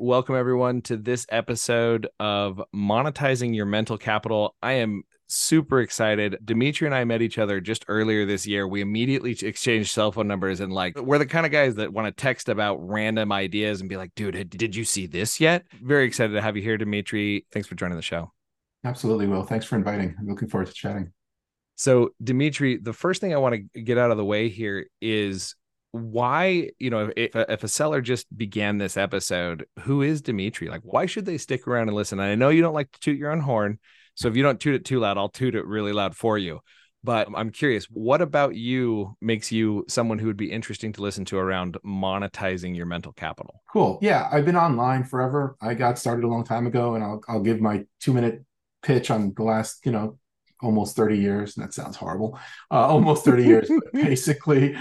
[0.00, 4.54] Welcome, everyone, to this episode of Monetizing Your Mental Capital.
[4.62, 6.38] I am super excited.
[6.44, 8.68] Dimitri and I met each other just earlier this year.
[8.68, 12.06] We immediately exchanged cell phone numbers and like we're the kind of guys that want
[12.06, 15.64] to text about random ideas and be like, dude, did you see this yet?
[15.82, 17.44] Very excited to have you here, Dimitri.
[17.50, 18.30] Thanks for joining the show.
[18.84, 19.42] Absolutely, Will.
[19.42, 20.14] Thanks for inviting.
[20.16, 21.12] I'm looking forward to chatting.
[21.74, 25.56] So, Dimitri, the first thing I want to get out of the way here is
[26.02, 30.68] why you know if, if a seller just began this episode who is dimitri?
[30.68, 32.18] Like why should they stick around and listen?
[32.18, 33.78] And i know you don't like to toot your own horn
[34.14, 36.60] so if you don't toot it too loud i'll toot it really loud for you.
[37.04, 41.24] But i'm curious what about you makes you someone who would be interesting to listen
[41.26, 43.62] to around monetizing your mental capital?
[43.72, 43.98] Cool.
[44.02, 45.56] Yeah i've been online forever.
[45.60, 48.44] I got started a long time ago and i'll, I'll give my two minute
[48.82, 50.18] pitch on the last you know
[50.60, 51.56] almost 30 years.
[51.56, 52.38] And that sounds horrible.
[52.70, 54.76] Uh, almost 30 years basically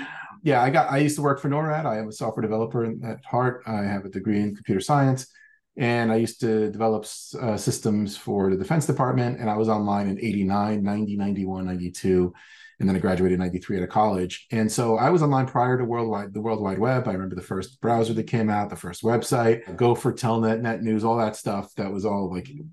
[0.48, 0.90] yeah, I got.
[0.90, 1.86] I used to work for NORAD.
[1.86, 3.64] I am a software developer at heart.
[3.68, 5.28] I have a degree in computer science,
[5.76, 7.06] and I used to develop
[7.38, 9.42] uh, systems for the Defense Department.
[9.42, 12.34] And I was online in 89, 90, 91, 92,
[12.80, 14.48] and then I graduated in 93 out of college.
[14.50, 17.10] And so I was online prior to worldwide the World Wide Web.
[17.10, 21.04] I remember the first browser that came out, the first website, Gopher, Telnet, Net News,
[21.04, 21.76] all that stuff.
[21.76, 22.64] That was all like you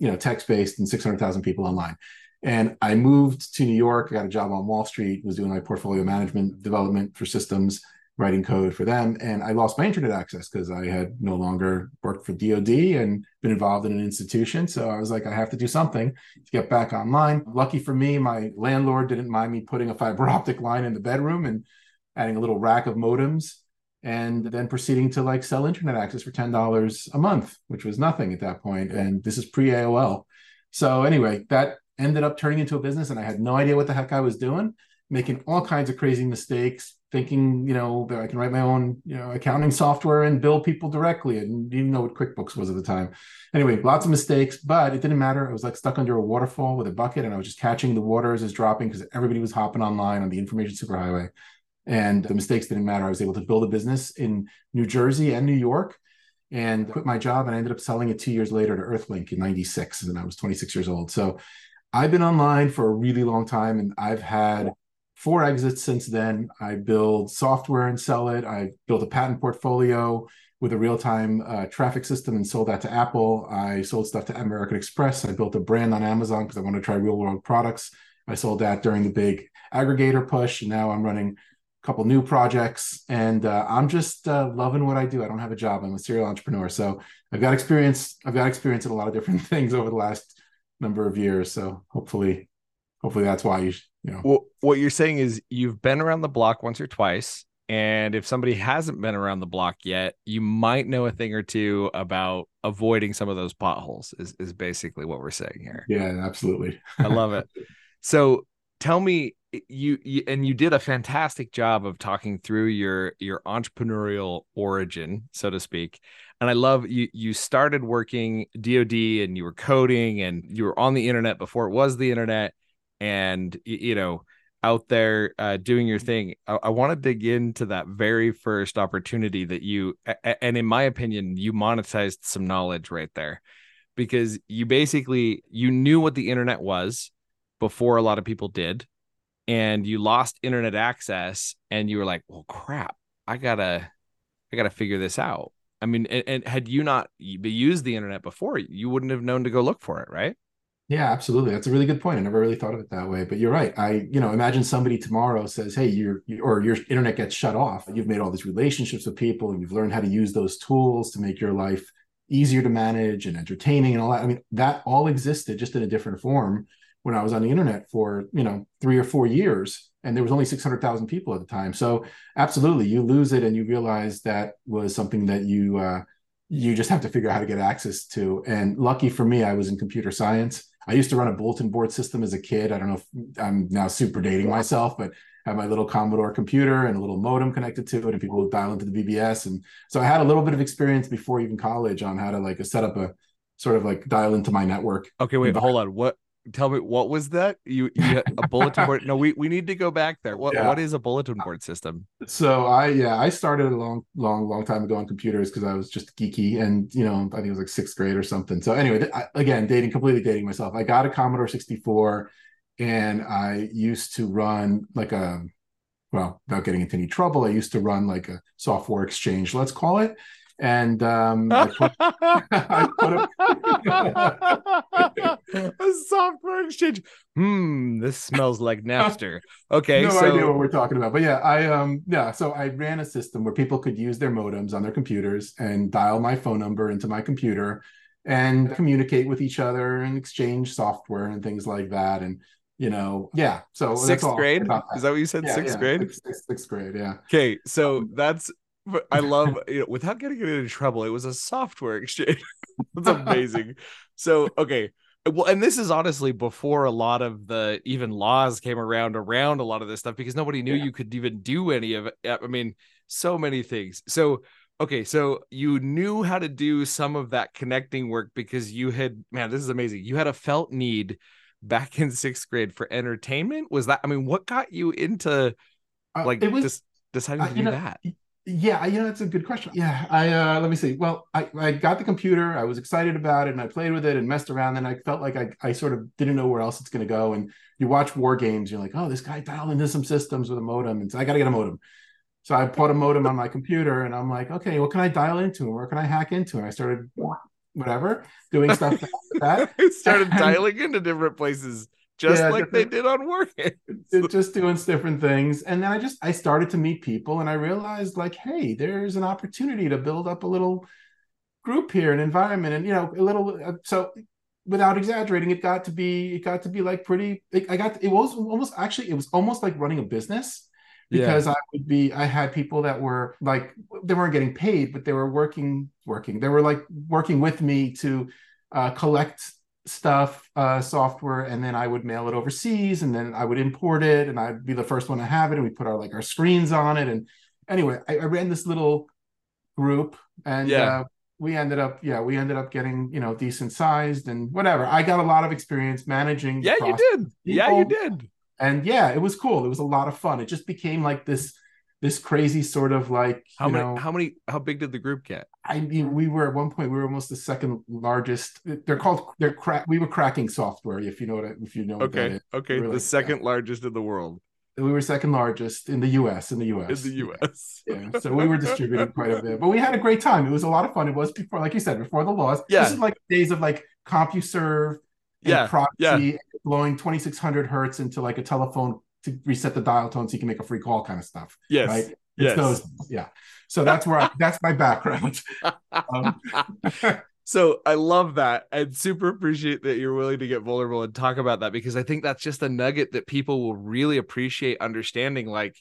[0.00, 1.96] know text based and 600,000 people online.
[2.42, 4.08] And I moved to New York.
[4.10, 7.80] I got a job on Wall Street, was doing my portfolio management development for systems,
[8.18, 9.16] writing code for them.
[9.20, 13.24] And I lost my internet access because I had no longer worked for DoD and
[13.42, 14.66] been involved in an institution.
[14.66, 17.44] So I was like, I have to do something to get back online.
[17.46, 21.00] Lucky for me, my landlord didn't mind me putting a fiber optic line in the
[21.00, 21.64] bedroom and
[22.16, 23.54] adding a little rack of modems
[24.02, 28.32] and then proceeding to like sell internet access for $10 a month, which was nothing
[28.32, 28.90] at that point.
[28.90, 30.24] And this is pre AOL.
[30.70, 33.86] So anyway, that ended up turning into a business and I had no idea what
[33.86, 34.74] the heck I was doing,
[35.10, 39.02] making all kinds of crazy mistakes, thinking, you know, that I can write my own,
[39.04, 41.38] you know, accounting software and bill people directly.
[41.38, 43.12] and didn't even know what QuickBooks was at the time.
[43.54, 45.48] Anyway, lots of mistakes, but it didn't matter.
[45.48, 47.94] I was like stuck under a waterfall with a bucket and I was just catching
[47.94, 51.28] the water as it's dropping because everybody was hopping online on the information superhighway.
[51.84, 53.04] And the mistakes didn't matter.
[53.04, 55.98] I was able to build a business in New Jersey and New York
[56.52, 59.32] and quit my job and I ended up selling it two years later to Earthlink
[59.32, 61.10] in 96 and I was 26 years old.
[61.10, 61.38] So
[61.92, 64.72] I've been online for a really long time and I've had
[65.14, 66.48] four exits since then.
[66.58, 68.44] I build software and sell it.
[68.44, 70.26] I built a patent portfolio
[70.60, 73.46] with a real-time uh, traffic system and sold that to Apple.
[73.50, 75.24] I sold stuff to American Express.
[75.24, 77.90] I built a brand on Amazon because I wanted to try real-world products.
[78.26, 80.62] I sold that during the big aggregator push.
[80.62, 84.96] And now I'm running a couple new projects and uh, I'm just uh, loving what
[84.96, 85.22] I do.
[85.22, 85.84] I don't have a job.
[85.84, 86.70] I'm a serial entrepreneur.
[86.70, 87.02] So
[87.32, 88.16] I've got experience.
[88.24, 90.41] I've got experience in a lot of different things over the last
[90.82, 91.50] number of years.
[91.52, 92.50] So hopefully,
[93.00, 93.72] hopefully that's why you
[94.02, 94.20] you know.
[94.24, 98.26] Well, what you're saying is you've been around the block once or twice, and if
[98.26, 102.48] somebody hasn't been around the block yet, you might know a thing or two about
[102.64, 104.14] avoiding some of those potholes.
[104.18, 105.86] Is is basically what we're saying here.
[105.88, 106.80] Yeah, absolutely.
[106.98, 107.48] I love it.
[108.04, 108.48] So
[108.80, 109.36] tell me
[109.68, 115.28] you, you, and you did a fantastic job of talking through your your entrepreneurial origin
[115.32, 116.00] so to speak
[116.42, 117.06] and I love you.
[117.12, 121.68] You started working DoD and you were coding and you were on the internet before
[121.68, 122.52] it was the internet,
[122.98, 124.24] and you know
[124.64, 126.34] out there uh, doing your thing.
[126.48, 130.82] I, I want to dig into that very first opportunity that you, and in my
[130.82, 133.40] opinion, you monetized some knowledge right there,
[133.94, 137.12] because you basically you knew what the internet was
[137.60, 138.84] before a lot of people did,
[139.46, 142.96] and you lost internet access, and you were like, "Well, crap,
[143.28, 143.88] I gotta,
[144.52, 145.52] I gotta figure this out."
[145.82, 149.44] I mean, and, and had you not used the internet before, you wouldn't have known
[149.44, 150.36] to go look for it, right?
[150.88, 151.52] Yeah, absolutely.
[151.52, 152.18] That's a really good point.
[152.18, 153.72] I never really thought of it that way, but you're right.
[153.78, 157.88] I, you know, imagine somebody tomorrow says, "Hey, your or your internet gets shut off.
[157.92, 161.10] You've made all these relationships with people, and you've learned how to use those tools
[161.12, 161.90] to make your life
[162.28, 165.82] easier to manage and entertaining and all that." I mean, that all existed just in
[165.82, 166.66] a different form
[167.04, 170.22] when I was on the internet for you know three or four years and there
[170.22, 171.72] was only 600,000 people at the time.
[171.72, 172.04] So
[172.36, 176.02] absolutely, you lose it and you realize that was something that you uh,
[176.48, 178.44] you just have to figure out how to get access to.
[178.46, 180.68] And lucky for me, I was in computer science.
[180.86, 182.72] I used to run a bulletin board system as a kid.
[182.72, 185.12] I don't know if I'm now super dating myself, but
[185.46, 188.42] I had my little Commodore computer and a little modem connected to it, and people
[188.42, 189.46] would dial into the BBS.
[189.46, 192.38] And so I had a little bit of experience before even college on how to
[192.38, 193.14] like set up a
[193.56, 195.08] sort of like dial into my network.
[195.20, 195.94] Okay, wait, hold on.
[195.94, 196.16] What
[196.52, 197.58] tell me what was that?
[197.64, 199.06] You, you a bulletin board?
[199.06, 200.36] No we, we need to go back there.
[200.36, 200.66] What yeah.
[200.66, 202.06] what is a bulletin board system?
[202.26, 205.74] So i yeah i started a long long long time ago on computers because i
[205.74, 208.60] was just geeky and you know i think it was like sixth grade or something.
[208.62, 210.74] So anyway I, again dating completely dating myself.
[210.74, 212.30] I got a commodore 64
[212.78, 215.42] and i used to run like a
[216.10, 219.72] well without getting into any trouble i used to run like a software exchange let's
[219.72, 220.16] call it
[220.62, 223.12] and um, I put, I put
[225.54, 225.74] a...
[225.78, 227.02] a software exchange.
[227.34, 229.40] Hmm, this smells like Napster.
[229.70, 230.24] Okay, no so...
[230.24, 233.42] idea what we're talking about, but yeah, I um yeah, so I ran a system
[233.42, 237.08] where people could use their modems on their computers and dial my phone number into
[237.08, 237.82] my computer
[238.24, 242.40] and communicate with each other and exchange software and things like that and
[242.78, 245.80] you know yeah so sixth grade is that what you said yeah, sixth yeah.
[245.80, 248.48] grade sixth, sixth, grade yeah okay so um, that's
[249.10, 252.42] I love you know without getting into trouble it was a software exchange.
[252.94, 253.76] That's amazing.
[254.14, 254.90] So okay.
[255.28, 259.60] Well and this is honestly before a lot of the even laws came around around
[259.60, 260.84] a lot of this stuff because nobody knew yeah.
[260.84, 262.14] you could even do any of it.
[262.24, 262.74] I mean
[263.08, 264.02] so many things.
[264.06, 264.42] So
[264.80, 269.24] okay so you knew how to do some of that connecting work because you had
[269.32, 270.04] man this is amazing.
[270.04, 271.18] You had a felt need
[271.62, 273.72] back in sixth grade for entertainment?
[273.72, 275.56] Was that i mean what got you into
[276.14, 278.00] uh, like uh, was, just deciding to do know, that
[278.44, 281.48] yeah you know that's a good question yeah i uh let me see well i
[281.58, 284.26] i got the computer i was excited about it and i played with it and
[284.26, 286.90] messed around and i felt like i, I sort of didn't know where else it's
[286.90, 289.86] going to go and you watch war games you're like oh this guy dialed into
[289.86, 291.78] some systems with a modem and so i got to get a modem
[292.44, 295.08] so I put a modem on my computer and I'm like, okay, what can I
[295.08, 295.64] dial into?
[295.64, 296.58] and Where can I hack into?
[296.58, 297.08] And I started
[297.74, 299.10] whatever doing stuff like
[299.40, 299.74] that.
[299.92, 301.88] Started and, dialing into different places
[302.22, 303.48] just yeah, like they did on War
[304.30, 305.62] just doing different things.
[305.62, 309.16] And then I just I started to meet people and I realized like, hey, there's
[309.16, 310.86] an opportunity to build up a little
[311.64, 314.12] group here, an environment, and you know, a little uh, so
[314.64, 317.42] without exaggerating, it got to be it got to be like pretty.
[317.50, 320.68] It, I got it was almost actually it was almost like running a business
[321.10, 321.52] because yeah.
[321.52, 325.12] I would be I had people that were like they weren't getting paid, but they
[325.12, 326.38] were working working.
[326.38, 328.28] They were like working with me to
[328.70, 329.42] uh, collect
[329.86, 334.02] stuff, uh, software, and then I would mail it overseas, and then I would import
[334.02, 336.14] it, and I'd be the first one to have it, and we put our like
[336.14, 337.28] our screens on it, and
[337.68, 339.08] anyway, I, I ran this little
[339.76, 341.00] group, and yeah.
[341.00, 341.04] Uh,
[341.38, 345.02] we ended up yeah we ended up getting you know decent sized and whatever i
[345.02, 347.32] got a lot of experience managing yeah you did people.
[347.42, 348.30] yeah you did
[348.62, 349.64] and yeah, it was cool.
[349.64, 350.38] It was a lot of fun.
[350.38, 351.52] It just became like this
[352.02, 355.24] this crazy sort of like how many know, how many how big did the group
[355.24, 355.46] get?
[355.64, 359.30] I mean we were at one point we were almost the second largest they're called
[359.38, 362.80] they're crack we were cracking software if you know what if you know okay okay
[362.80, 363.44] we the like, second yeah.
[363.44, 364.40] largest in the world.
[364.76, 368.32] We were second largest in the us in the us in the us yeah so
[368.32, 370.46] we were distributed quite a bit but we had a great time.
[370.46, 371.08] It was a lot of fun.
[371.08, 372.62] It was before like you said before the laws.
[372.68, 372.82] Yeah.
[372.82, 374.96] This is like days of like compuserve
[375.42, 376.36] yeah, proxy yeah.
[376.64, 380.48] blowing 2600 hertz into like a telephone to reset the dial tone so you can
[380.48, 381.56] make a free call kind of stuff.
[381.68, 381.88] Yes.
[381.88, 382.04] Right.
[382.04, 382.56] It's yes.
[382.56, 383.28] Those, yeah.
[383.68, 385.40] So that's where I, that's my background.
[385.92, 386.40] Um,
[387.44, 391.36] so I love that and super appreciate that you're willing to get vulnerable and talk
[391.36, 395.46] about that because I think that's just a nugget that people will really appreciate understanding.
[395.46, 395.76] Like,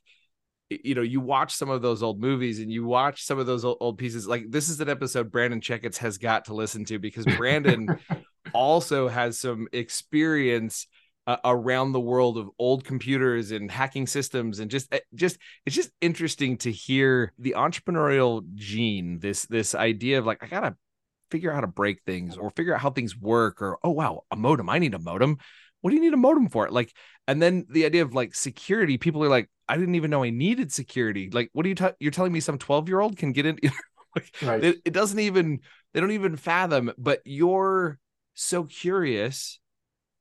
[0.69, 3.65] you know, you watch some of those old movies and you watch some of those
[3.65, 4.27] old, old pieces.
[4.27, 7.99] Like, this is an episode Brandon Checketts has got to listen to because Brandon
[8.53, 10.87] also has some experience
[11.31, 15.75] uh, around the world of old computers and hacking systems and just eh, just it's
[15.75, 20.75] just interesting to hear the entrepreneurial gene this this idea of like i gotta
[21.29, 24.23] figure out how to break things or figure out how things work or oh wow
[24.31, 25.37] a modem i need a modem.
[25.79, 26.69] What do you need a modem for?
[26.69, 26.93] Like
[27.27, 30.29] and then the idea of like security people are like i didn't even know i
[30.29, 31.29] needed security.
[31.31, 33.57] Like what are you t- you're telling me some 12 year old can get in
[34.15, 34.63] like, right.
[34.63, 35.59] it, it doesn't even
[35.93, 37.97] they don't even fathom but you're
[38.33, 39.60] so curious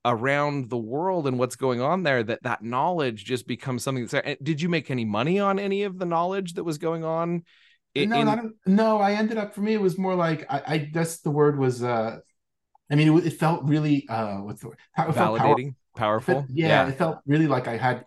[0.04, 4.12] around the world and what's going on there that that knowledge just becomes something that's
[4.12, 4.36] there.
[4.42, 7.44] Did you make any money on any of the knowledge that was going on?
[7.94, 8.98] In, no, not, no.
[8.98, 9.74] I ended up for me.
[9.74, 11.82] It was more like I, I guess the word was.
[11.82, 12.18] uh
[12.90, 14.78] I mean, it, it felt really uh what's the word?
[14.96, 16.34] It validating, powerful.
[16.34, 18.04] It felt, yeah, yeah, it felt really like I had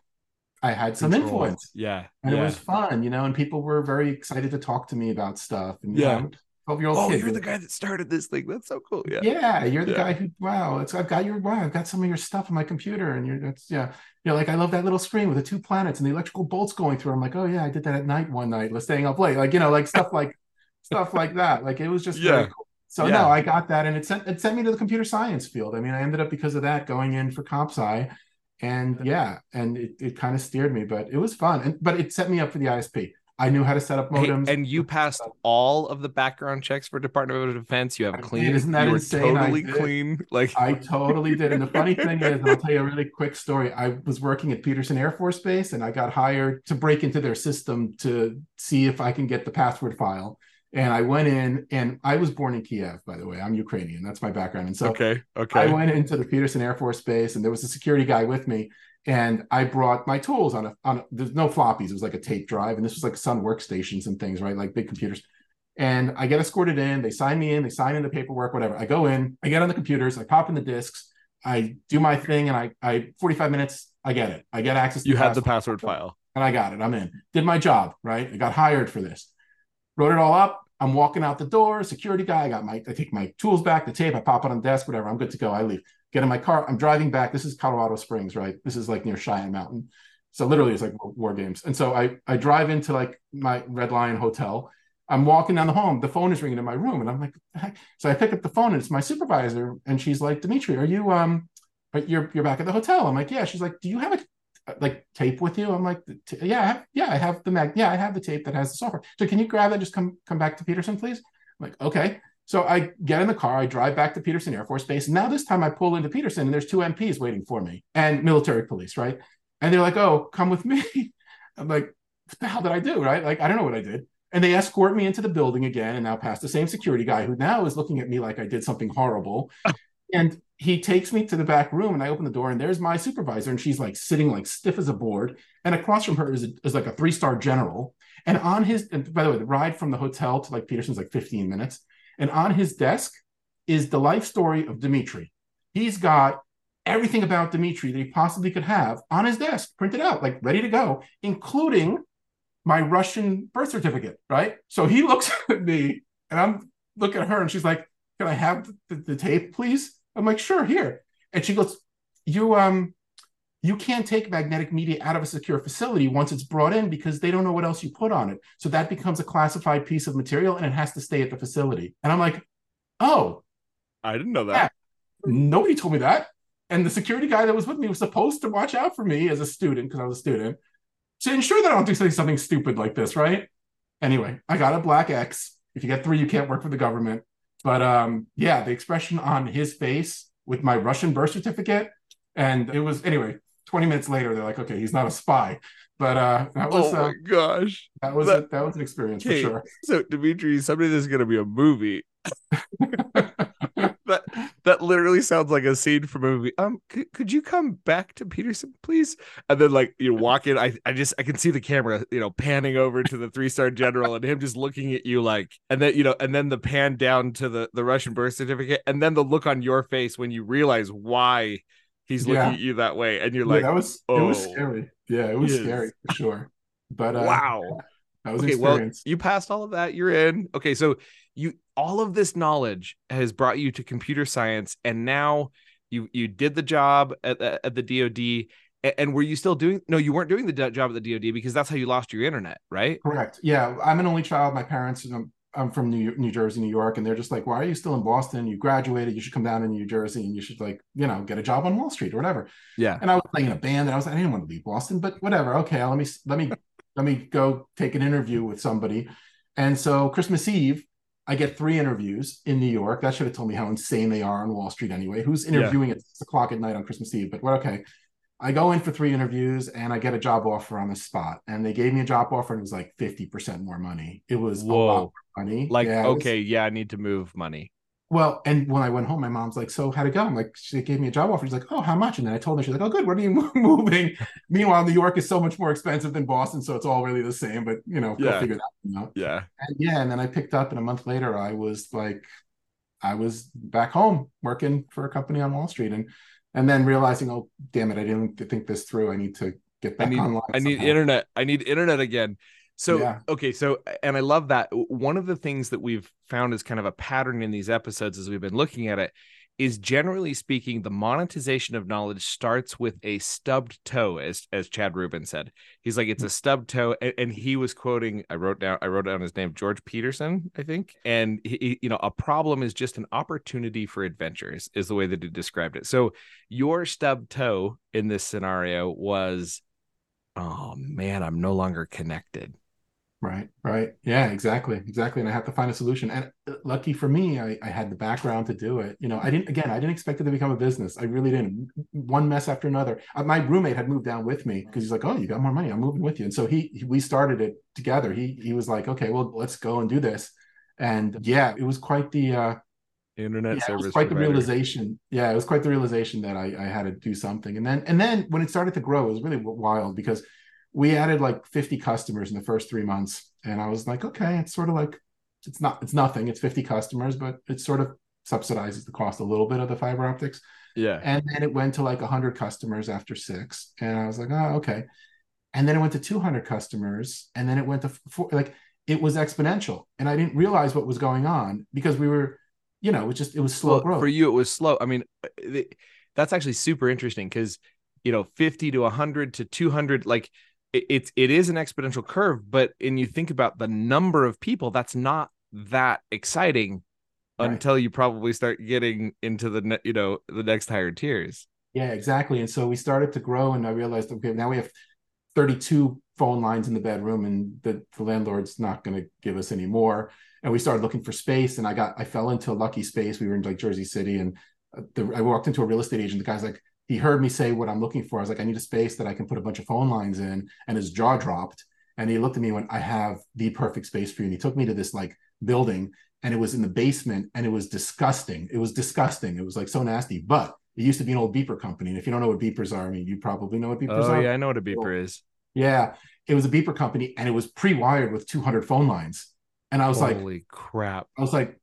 [0.64, 1.30] I had some Control.
[1.30, 1.70] influence.
[1.76, 2.06] Yeah.
[2.24, 2.42] And yeah.
[2.42, 5.38] it was fun, you know, and people were very excited to talk to me about
[5.38, 5.76] stuff.
[5.84, 6.20] And yeah.
[6.22, 6.32] Know,
[6.66, 7.22] 12 year old oh, kid.
[7.22, 8.48] you're the guy that started this thing.
[8.48, 9.04] That's so cool.
[9.10, 9.20] Yeah.
[9.22, 9.66] Yeah.
[9.66, 9.98] You're the yeah.
[9.98, 12.56] guy who, wow, it's, I've got your, wow, I've got some of your stuff on
[12.56, 13.12] my computer.
[13.12, 13.94] And you're, that's, yeah.
[14.24, 16.46] You know, like I love that little screen with the two planets and the electrical
[16.46, 17.14] bolts going through.
[17.14, 19.38] I'm like, oh, yeah, I did that at night one night, let's staying up late.
[19.38, 20.38] Like, you know, like stuff like,
[20.84, 21.64] stuff like that.
[21.64, 22.46] Like it was just, yeah.
[22.46, 22.68] Cool.
[22.88, 23.14] So yeah.
[23.14, 23.86] no, I got that.
[23.86, 25.76] And it sent, it sent me to the computer science field.
[25.76, 28.10] I mean, I ended up because of that going in for comp sci
[28.64, 31.62] and yeah, and it, it kind of steered me, but it was fun.
[31.62, 33.12] And, but it set me up for the ISP.
[33.40, 34.48] I knew how to set up modems.
[34.48, 37.98] Hey, and you passed all of the background checks for Department of Defense.
[37.98, 38.46] You have a clean.
[38.46, 39.36] Isn't that you insane?
[39.36, 40.20] Totally clean.
[40.30, 41.52] Like I totally did.
[41.52, 43.74] And the funny thing is, I'll tell you a really quick story.
[43.74, 47.20] I was working at Peterson Air Force Base, and I got hired to break into
[47.22, 50.38] their system to see if I can get the password file.
[50.72, 53.40] And I went in, and I was born in Kiev, by the way.
[53.40, 54.04] I'm Ukrainian.
[54.04, 54.68] That's my background.
[54.68, 55.60] And so, okay, okay.
[55.60, 58.48] I went into the Peterson Air Force Base, and there was a security guy with
[58.48, 58.70] me
[59.06, 61.90] and I brought my tools on a on a, there's no floppies.
[61.90, 64.56] It was like a tape drive, and this was like Sun workstations and things, right?
[64.56, 65.22] Like big computers.
[65.78, 67.02] And I get escorted in.
[67.02, 67.64] They sign me in.
[67.64, 68.78] They sign in the paperwork, whatever.
[68.78, 69.38] I go in.
[69.44, 70.18] I get on the computers.
[70.18, 71.12] I pop in the discs.
[71.44, 73.92] I do my thing, and I, I 45 minutes.
[74.06, 74.46] I get it.
[74.54, 75.04] I get access.
[75.04, 76.82] to You had the password file, and I got it.
[76.82, 77.12] I'm in.
[77.34, 78.30] Did my job right.
[78.32, 79.30] I got hired for this.
[79.98, 80.62] Wrote it all up.
[80.80, 81.84] I'm walking out the door.
[81.84, 82.46] Security guy.
[82.46, 82.82] I got my.
[82.88, 84.16] I take my tools back, the tape.
[84.16, 84.88] I pop it on the desk.
[84.88, 85.10] Whatever.
[85.10, 85.52] I'm good to go.
[85.52, 85.82] I leave.
[86.14, 86.68] Get in my car.
[86.70, 87.34] I'm driving back.
[87.34, 88.56] This is Colorado Springs, right?
[88.64, 89.90] This is like near Cheyenne Mountain.
[90.32, 91.64] So literally, it's like war games.
[91.66, 94.72] And so I I drive into like my Red Lion hotel
[95.10, 96.00] I'm walking down the home.
[96.00, 97.78] The phone is ringing in my room, and I'm like, heck?
[97.98, 100.86] so I pick up the phone, and it's my supervisor, and she's like, Dimitri, are
[100.86, 101.50] you um,
[102.08, 103.08] you're you're back at the hotel?
[103.08, 103.46] I'm like, yeah.
[103.46, 105.70] She's like, do you have a like tape with you?
[105.70, 106.02] I'm like,
[106.42, 108.72] yeah, I have, yeah, I have the mag, yeah, I have the tape that has
[108.72, 109.02] the software.
[109.20, 109.80] So can you grab that?
[109.80, 111.18] Just come come back to Peterson, please.
[111.18, 112.22] I'm like, okay.
[112.46, 115.08] So I get in the car, I drive back to Peterson Air Force Base.
[115.08, 118.24] Now this time I pull into Peterson, and there's two MPs waiting for me and
[118.24, 119.20] military police, right?
[119.62, 120.84] And they're like, oh, come with me.
[121.58, 121.86] I'm like,
[122.26, 123.24] what the hell did I do, right?
[123.24, 124.08] Like, I don't know what I did.
[124.32, 127.26] And they escort me into the building again and now past the same security guy
[127.26, 129.52] who now is looking at me like I did something horrible.
[130.14, 132.80] and he takes me to the back room and I open the door and there's
[132.80, 135.38] my supervisor and she's like sitting like stiff as a board.
[135.64, 137.94] And across from her is, a, is like a three star general.
[138.26, 140.98] And on his, and by the way, the ride from the hotel to like Peterson's
[140.98, 141.80] like 15 minutes.
[142.20, 143.14] And on his desk
[143.68, 145.32] is the life story of Dimitri.
[145.74, 146.42] He's got
[146.86, 150.62] everything about Dimitri that he possibly could have on his desk, printed out, like ready
[150.62, 152.00] to go, including
[152.66, 154.56] my Russian birth certificate, right?
[154.68, 157.88] So he looks at me and I'm looking at her and she's like,
[158.20, 159.98] Can I have the, the, tape, please?
[160.16, 161.04] I'm like, sure, here.
[161.32, 161.78] And she goes,
[162.26, 162.94] You um
[163.64, 167.22] you can't take magnetic media out of a secure facility once it's brought in because
[167.22, 168.40] they don't know what else you put on it.
[168.58, 171.38] So that becomes a classified piece of material and it has to stay at the
[171.38, 171.96] facility.
[172.04, 172.46] And I'm like,
[173.00, 173.44] oh.
[174.04, 174.74] I didn't know that.
[175.26, 175.32] Yeah.
[175.32, 176.28] Nobody told me that.
[176.70, 179.30] And the security guy that was with me was supposed to watch out for me
[179.30, 180.58] as a student because I was a student
[181.22, 183.48] to ensure that I don't do something stupid like this, right?
[184.02, 185.58] Anyway, I got a black X.
[185.74, 187.24] If you get three, you can't work for the government.
[187.64, 191.92] But um, yeah, the expression on his face with my Russian birth certificate,
[192.36, 193.38] and it was anyway.
[193.74, 195.60] Twenty minutes later, they're like, "Okay, he's not a spy."
[195.98, 198.84] But uh, that was oh my uh, gosh, that was that, a, that was an
[198.84, 199.64] experience for sure.
[199.82, 202.04] So Dimitri, someday there's going to be a movie
[204.06, 204.24] that
[204.64, 206.52] that literally sounds like a scene from a movie.
[206.60, 209.18] Um, could, could you come back to Peterson, please?
[209.50, 212.20] And then like you walk in, I I just I can see the camera, you
[212.20, 215.52] know, panning over to the three star general and him just looking at you like,
[215.72, 218.82] and then you know, and then the pan down to the the Russian birth certificate,
[218.86, 221.60] and then the look on your face when you realize why
[222.06, 222.52] he's looking yeah.
[222.52, 224.90] at you that way, and you're like, yeah, that was oh, it was oh, scary.
[225.10, 226.52] Yeah, it was scary for sure.
[226.92, 227.80] But uh, wow.
[228.24, 229.02] That was okay, experience.
[229.06, 229.94] well, you passed all of that.
[229.94, 230.48] You're in.
[230.56, 230.96] Okay, so
[231.36, 235.52] you all of this knowledge has brought you to computer science and now
[235.90, 239.98] you you did the job at, at the DoD and were you still doing no
[239.98, 242.60] you weren't doing the job at the DoD because that's how you lost your internet
[242.70, 245.06] right correct yeah I'm an only child my parents
[245.56, 247.96] I'm, from New, New Jersey New York and they're just like why are you still
[247.96, 250.82] in Boston you graduated you should come down to New Jersey and you should like
[250.96, 253.48] you know get a job on Wall Street or whatever yeah and I was playing
[253.48, 255.56] in a band and I was like, I didn't want to leave Boston but whatever
[255.58, 256.52] okay let me let me
[256.96, 259.10] let me go take an interview with somebody
[259.58, 260.86] and so Christmas Eve
[261.26, 263.02] I get three interviews in New York.
[263.02, 265.24] That should have told me how insane they are on Wall Street anyway.
[265.24, 265.96] Who's interviewing yeah.
[265.96, 267.32] at six o'clock at night on Christmas Eve?
[267.32, 267.86] But well, okay.
[268.44, 271.40] I go in for three interviews and I get a job offer on the spot.
[271.48, 274.22] And they gave me a job offer and it was like 50% more money.
[274.28, 274.76] It was Whoa.
[274.76, 275.68] a lot more money.
[275.72, 277.72] Like, yeah, okay, was, yeah, I need to move money.
[278.10, 280.52] Well, and when I went home, my mom's like, "So how'd it go?" I'm like,
[280.56, 282.60] "She gave me a job offer." She's like, "Oh, how much?" And then I told
[282.60, 283.08] her, she's like, "Oh, good.
[283.08, 284.16] When are you moving?"
[284.52, 287.34] Meanwhile, New York is so much more expensive than Boston, so it's all really the
[287.34, 287.64] same.
[287.64, 288.40] But you know, yeah.
[288.40, 289.14] figure that out.
[289.16, 290.00] Yeah, and yeah.
[290.00, 292.24] And then I picked up, and a month later, I was like,
[293.02, 296.08] I was back home working for a company on Wall Street, and
[296.54, 299.12] and then realizing, oh, damn it, I didn't think this through.
[299.12, 300.42] I need to get back I need, online.
[300.54, 301.28] I need internet.
[301.36, 302.38] I need internet again.
[302.76, 303.20] So yeah.
[303.30, 304.70] okay, so and I love that.
[304.72, 308.18] One of the things that we've found is kind of a pattern in these episodes
[308.18, 309.12] as we've been looking at it
[309.60, 314.96] is generally speaking the monetization of knowledge starts with a stubbed toe as as Chad
[314.96, 315.52] Rubin said.
[315.82, 316.32] He's like it's a hmm.
[316.32, 319.54] stubbed toe and, and he was quoting I wrote down I wrote down his name
[319.54, 320.96] George Peterson, I think.
[321.06, 325.08] And he, you know, a problem is just an opportunity for adventures is the way
[325.08, 325.86] that he described it.
[325.86, 326.14] So
[326.50, 329.62] your stubbed toe in this scenario was
[330.36, 332.56] oh man, I'm no longer connected
[333.24, 333.92] Right, right.
[334.04, 334.76] Yeah, exactly.
[334.76, 335.22] Exactly.
[335.22, 336.12] And I have to find a solution.
[336.12, 338.98] And uh, lucky for me, I, I had the background to do it.
[339.00, 340.98] You know, I didn't, again, I didn't expect it to become a business.
[340.98, 341.70] I really didn't.
[341.94, 343.00] One mess after another.
[343.16, 345.54] Uh, my roommate had moved down with me because he's like, oh, you got more
[345.54, 345.70] money.
[345.70, 346.26] I'm moving with you.
[346.26, 348.12] And so he, he, we started it together.
[348.12, 350.30] He, he was like, okay, well, let's go and do this.
[350.78, 352.56] And yeah, it was quite the, uh,
[353.16, 353.84] internet yeah, service.
[353.84, 354.26] It was quite provider.
[354.26, 355.00] the realization.
[355.12, 357.56] Yeah, it was quite the realization that I, I had to do something.
[357.56, 360.26] And then, and then when it started to grow, it was really wild because
[360.74, 363.32] we added like 50 customers in the first three months.
[363.46, 365.00] And I was like, okay, it's sort of like
[365.46, 366.28] it's not it's nothing.
[366.28, 367.96] It's 50 customers, but it sort of
[368.30, 370.42] subsidizes the cost a little bit of the fiber optics.
[370.76, 371.00] Yeah.
[371.04, 373.74] And then it went to like 100 customers after six.
[373.80, 374.86] And I was like, oh, okay.
[375.54, 377.30] And then it went to 200 customers.
[377.36, 378.56] And then it went to four, like,
[378.88, 379.84] it was exponential.
[380.00, 382.40] And I didn't realize what was going on because we were,
[382.82, 384.00] you know, it was just, it was slow well, growth.
[384.00, 384.78] For you, it was slow.
[384.82, 385.04] I mean,
[386.16, 387.60] that's actually super interesting because,
[388.04, 390.30] you know, 50 to 100 to 200, like,
[390.74, 394.40] it, it's it is an exponential curve, but and you think about the number of
[394.40, 396.84] people, that's not that exciting
[397.40, 397.52] right.
[397.52, 401.48] until you probably start getting into the you know the next higher tiers.
[401.74, 402.40] Yeah, exactly.
[402.40, 404.70] And so we started to grow, and I realized okay, now we have
[405.36, 409.52] 32 phone lines in the bedroom, and the, the landlord's not going to give us
[409.52, 410.12] any more.
[410.44, 413.20] And we started looking for space, and I got I fell into a lucky space.
[413.20, 414.38] We were in like Jersey City, and
[414.78, 416.20] uh, the, I walked into a real estate agent.
[416.20, 418.20] The guy's like, he heard me say what I'm looking for.
[418.20, 419.90] I was like, I need a space that I can put a bunch of phone
[419.90, 421.64] lines in, and his jaw dropped.
[421.98, 424.26] And he looked at me and went, I have the perfect space for you.
[424.26, 425.92] And he took me to this like building
[426.24, 428.50] and it was in the basement and it was disgusting.
[428.52, 429.38] It was disgusting.
[429.38, 431.92] It was like so nasty, but it used to be an old beeper company.
[431.92, 434.06] And if you don't know what beepers are, I mean, you probably know what beepers
[434.06, 434.22] oh, are.
[434.22, 435.22] yeah, I know what a beeper is.
[435.54, 439.28] Yeah, it was a beeper company and it was pre-wired with 200 phone lines.
[439.72, 441.60] And I was Holy like, "Holy crap!" I was like,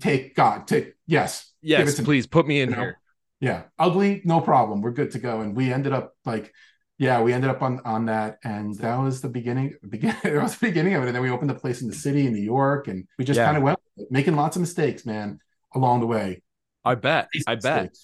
[0.00, 2.28] "Take God, take yes, yes, please me.
[2.28, 2.94] put me in you here." Know?
[3.42, 4.82] Yeah, ugly, no problem.
[4.82, 5.40] We're good to go.
[5.40, 6.54] And we ended up like
[6.96, 9.74] yeah, we ended up on on that, and that was the beginning.
[9.88, 11.94] Begin, it was the beginning of it, and then we opened a place in the
[11.94, 13.46] city in New York, and we just yeah.
[13.46, 13.78] kind of went
[14.10, 15.40] making lots of mistakes, man,
[15.74, 16.40] along the way.
[16.84, 17.28] I bet.
[17.48, 17.96] I bet.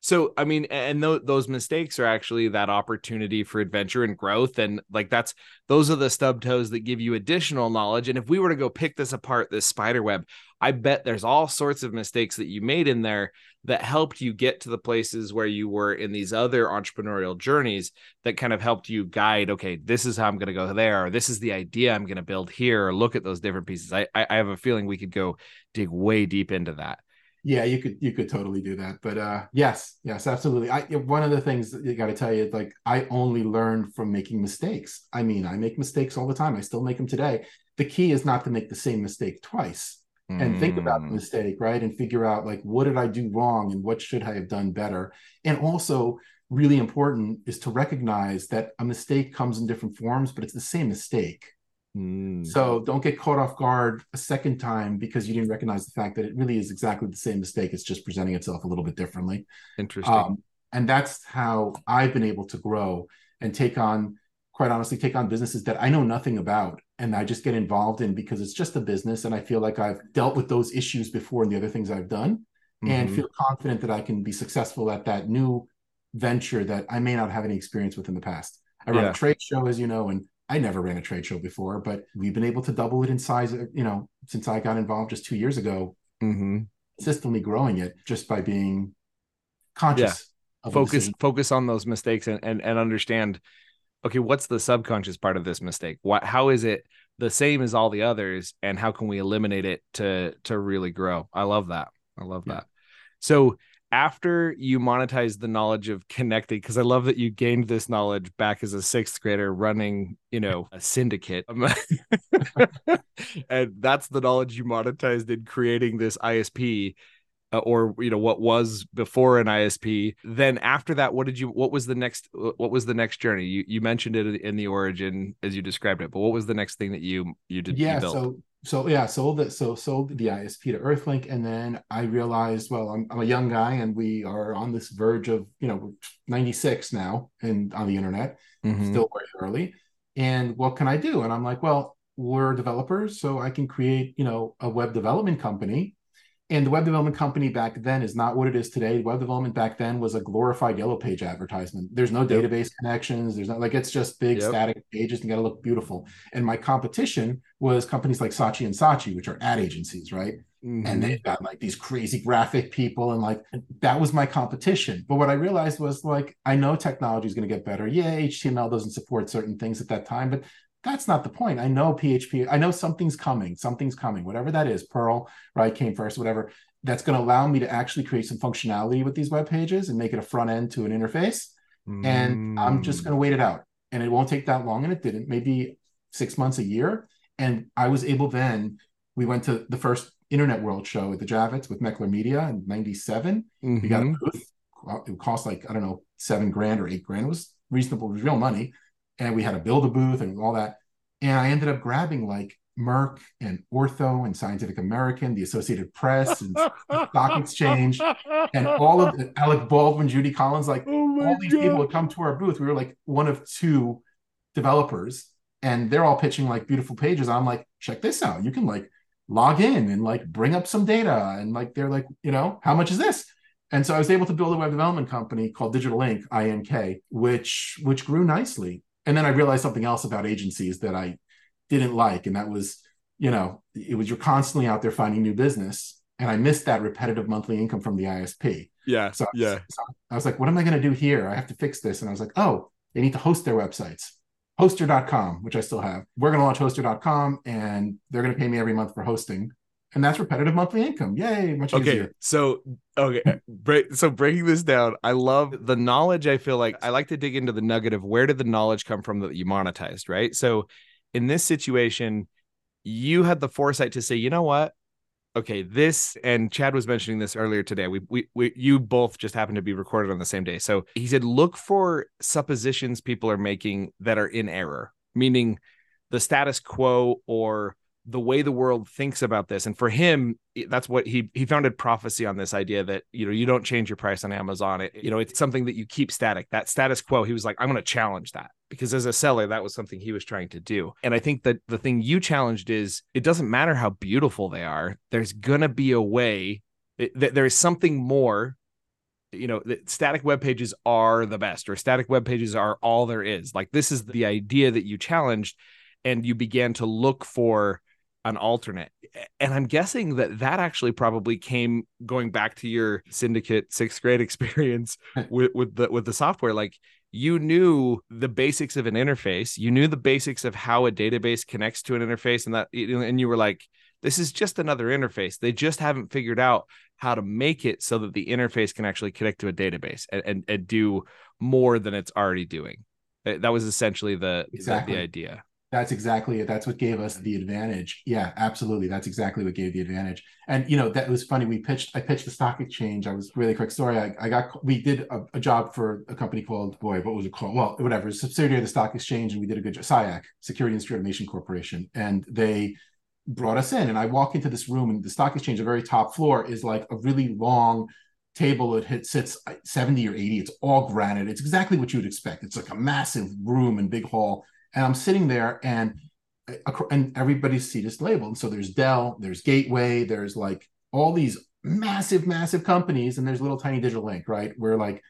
[0.00, 4.58] So, I mean, and th- those mistakes are actually that opportunity for adventure and growth.
[4.58, 5.34] And like that's
[5.66, 8.08] those are the stub toes that give you additional knowledge.
[8.08, 10.26] And if we were to go pick this apart, this spider web,
[10.64, 13.32] I bet there's all sorts of mistakes that you made in there
[13.64, 17.92] that helped you get to the places where you were in these other entrepreneurial journeys
[18.24, 21.04] that kind of helped you guide, okay, this is how I'm going to go there,
[21.04, 23.66] or this is the idea I'm going to build here, or look at those different
[23.66, 23.92] pieces.
[23.92, 25.36] I, I have a feeling we could go
[25.74, 27.00] dig way deep into that.
[27.46, 29.00] Yeah you could you could totally do that.
[29.02, 30.70] But uh yes yes absolutely.
[30.70, 33.90] I one of the things that you got to tell you like i only learn
[33.90, 35.06] from making mistakes.
[35.12, 36.56] I mean i make mistakes all the time.
[36.56, 37.44] I still make them today.
[37.76, 40.00] The key is not to make the same mistake twice.
[40.30, 41.12] And think about the mm.
[41.12, 44.32] mistake right and figure out like what did i do wrong and what should i
[44.32, 45.12] have done better
[45.44, 50.42] and also really important is to recognize that a mistake comes in different forms but
[50.42, 51.44] it's the same mistake
[51.96, 52.44] Mm.
[52.44, 56.16] So don't get caught off guard a second time because you didn't recognize the fact
[56.16, 57.72] that it really is exactly the same mistake.
[57.72, 59.46] It's just presenting itself a little bit differently.
[59.78, 60.14] Interesting.
[60.14, 63.06] Um, and that's how I've been able to grow
[63.40, 64.18] and take on,
[64.52, 68.00] quite honestly, take on businesses that I know nothing about and I just get involved
[68.00, 69.24] in because it's just a business.
[69.24, 72.08] And I feel like I've dealt with those issues before and the other things I've
[72.08, 72.36] done
[72.84, 72.90] mm-hmm.
[72.90, 75.66] and feel confident that I can be successful at that new
[76.14, 78.60] venture that I may not have any experience with in the past.
[78.86, 79.10] I run yeah.
[79.10, 82.04] a trade show, as you know, and I never ran a trade show before, but
[82.14, 85.24] we've been able to double it in size, you know, since I got involved just
[85.24, 86.60] two years ago, mm-hmm.
[86.98, 88.94] consistently growing it just by being
[89.74, 90.30] conscious.
[90.64, 90.70] Yeah.
[90.70, 93.40] Focus, focus on those mistakes and, and, and understand,
[94.04, 95.98] okay, what's the subconscious part of this mistake?
[96.02, 96.84] What, how is it
[97.18, 98.54] the same as all the others?
[98.62, 101.28] And how can we eliminate it to, to really grow?
[101.32, 101.88] I love that.
[102.18, 102.54] I love yeah.
[102.54, 102.66] that.
[103.20, 103.56] So
[103.94, 108.28] after you monetize the knowledge of connecting because i love that you gained this knowledge
[108.36, 111.62] back as a sixth grader running you know a syndicate um,
[113.48, 116.94] and that's the knowledge you monetized in creating this isp
[117.60, 121.72] or you know what was before an isp then after that what did you what
[121.72, 125.34] was the next what was the next journey you you mentioned it in the origin
[125.42, 127.94] as you described it but what was the next thing that you you did yeah
[127.94, 129.52] you so so yeah, sold it.
[129.52, 133.50] So sold the ISP to Earthlink, and then I realized, well, I'm, I'm a young
[133.50, 135.94] guy, and we are on this verge of, you know,
[136.28, 138.90] 96 now, and on the internet, mm-hmm.
[138.90, 139.74] still very early.
[140.16, 141.22] And what can I do?
[141.22, 145.40] And I'm like, well, we're developers, so I can create, you know, a web development
[145.40, 145.94] company
[146.50, 149.00] and the web development company back then is not what it is today.
[149.00, 151.88] Web development back then was a glorified yellow page advertisement.
[151.94, 152.28] There's no yep.
[152.28, 153.34] database connections.
[153.34, 154.50] There's not like it's just big yep.
[154.50, 156.06] static pages and got to look beautiful.
[156.34, 160.34] And my competition was companies like Saatchi and Saatchi, which are ad agencies, right?
[160.64, 160.86] Mm-hmm.
[160.86, 163.42] And they've got like these crazy graphic people, and like
[163.80, 165.04] that was my competition.
[165.06, 167.86] But what I realized was like, I know technology is going to get better.
[167.86, 170.44] Yeah, HTML doesn't support certain things at that time, but
[170.84, 171.58] that's not the point.
[171.58, 175.94] I know PHP, I know something's coming, something's coming, whatever that is, Perl, right, came
[175.94, 176.50] first, whatever.
[176.82, 179.98] That's going to allow me to actually create some functionality with these web pages and
[179.98, 181.48] make it a front end to an interface.
[181.88, 182.06] Mm.
[182.06, 183.64] And I'm just going to wait it out.
[183.90, 184.84] And it won't take that long.
[184.84, 185.78] And it didn't, maybe
[186.12, 187.08] six months, a year.
[187.38, 188.78] And I was able then,
[189.16, 192.64] we went to the first Internet World show at the Javits with Meckler Media in
[192.66, 193.44] 97.
[193.64, 193.80] Mm-hmm.
[193.80, 194.24] We got a mm-hmm.
[194.24, 194.50] booth.
[195.08, 197.24] It cost like, I don't know, seven grand or eight grand.
[197.24, 198.74] It was reasonable, it was real money
[199.18, 200.78] and we had to build a booth and all that.
[201.22, 206.40] And I ended up grabbing like Merck and Ortho and Scientific American, the Associated Press,
[206.40, 206.56] and
[207.10, 208.00] Stock Exchange,
[208.52, 211.62] and all of the, Alec Baldwin, Judy Collins, like oh all these God.
[211.62, 212.60] people would come to our booth.
[212.60, 214.02] We were like one of two
[214.54, 215.30] developers,
[215.62, 217.28] and they're all pitching like beautiful pages.
[217.28, 218.44] I'm like, check this out.
[218.44, 218.90] You can like
[219.28, 221.36] log in and like bring up some data.
[221.38, 223.26] And like they're like, you know, how much is this?
[223.72, 227.00] And so I was able to build a web development company called Digital Ink, INK,
[227.10, 228.82] which which grew nicely.
[229.06, 231.18] And then I realized something else about agencies that I
[231.68, 232.80] didn't like, and that was,
[233.18, 236.82] you know, it was you're constantly out there finding new business, and I missed that
[236.82, 238.70] repetitive monthly income from the ISP.
[238.86, 239.10] Yeah.
[239.10, 239.58] So yeah.
[239.70, 241.28] So I was like, what am I going to do here?
[241.28, 243.54] I have to fix this, and I was like, oh, they need to host their
[243.54, 244.12] websites.
[244.60, 246.04] Hoster.com, which I still have.
[246.16, 249.50] We're going to launch Hoster.com, and they're going to pay me every month for hosting
[249.94, 251.16] and that's repetitive monthly income.
[251.16, 252.12] Yay, much okay, easier.
[252.20, 252.62] So
[252.96, 256.26] okay, break, so breaking this down, I love the knowledge.
[256.26, 258.84] I feel like I like to dig into the nugget of where did the knowledge
[258.84, 260.34] come from that you monetized, right?
[260.34, 260.68] So
[261.12, 262.28] in this situation,
[262.82, 264.74] you had the foresight to say, you know what?
[265.36, 267.88] Okay, this and Chad was mentioning this earlier today.
[267.88, 270.58] We, we, we you both just happened to be recorded on the same day.
[270.58, 275.58] So he said, look for suppositions people are making that are in error, meaning
[276.10, 277.74] the status quo or
[278.06, 279.66] the way the world thinks about this.
[279.66, 280.38] And for him
[280.68, 283.88] that's what he he founded Profasee on this idea that you know you don't change
[283.88, 284.82] your price on amazon.
[284.82, 286.48] It, you know it's something that you keep static.
[286.50, 288.50] That status quo he was like i'm going to challenge that.
[288.70, 290.92] Because as a seller that was something he was trying to do.
[291.02, 294.64] And i think that the thing you challenged is it doesn't matter how beautiful they
[294.64, 296.62] are there's going to be a way
[297.14, 298.56] that there is something more
[299.34, 303.22] you know static web pages are the best or static web pages are all there
[303.22, 303.54] is.
[303.54, 305.56] Like this is the idea that you challenged
[306.04, 307.80] and you began to look for
[308.24, 308.90] an alternate.
[309.38, 314.20] And i'm guessing that that actually probably came going back to your syndicate sixth grade
[314.28, 314.96] experience
[315.30, 316.54] with, with the with the software.
[316.54, 316.76] Like
[317.12, 319.56] you knew the basics of an interface.
[319.56, 323.20] You knew the basics of how a database connects to an interface and that and
[323.20, 323.62] you were like
[324.02, 325.38] this is just another interface.
[325.38, 329.12] They just haven't figured out how to make it so that the interface can actually
[329.12, 331.04] connect to a database and, and, and do
[331.40, 332.84] more than it's already doing.
[333.24, 334.92] Eh, that was essentially the, exactly.
[334.92, 336.46] the, the idea that's exactly it.
[336.46, 338.02] That's what gave us the advantage.
[338.06, 338.86] Yeah, absolutely.
[338.86, 340.22] That's exactly what gave the advantage.
[340.46, 341.46] And you know, that was funny.
[341.46, 341.96] We pitched.
[341.96, 343.08] I pitched the stock exchange.
[343.08, 343.98] I was really quick story.
[343.98, 344.64] I, I got.
[344.64, 347.00] We did a, a, job for a company called boy.
[347.00, 347.56] What was it called?
[347.56, 348.12] Well, whatever.
[348.12, 349.82] Subsidiary of the stock exchange, and we did a good job.
[349.82, 352.76] SIAC, Security Industry Automation Corporation, and they
[353.26, 353.88] brought us in.
[353.88, 356.62] And I walk into this room, and the stock exchange, the very top floor, is
[356.62, 357.88] like a really long
[358.36, 362.06] table it hit, sits 70 or 80 it's all granite it's exactly what you would
[362.06, 365.94] expect it's like a massive room and big hall and I'm sitting there and
[366.90, 368.28] and everybody's seat is labeled.
[368.28, 373.40] And so there's Dell, there's Gateway, there's like all these massive, massive companies, and there's
[373.40, 374.52] little tiny digital ink, right?
[374.58, 375.02] We're like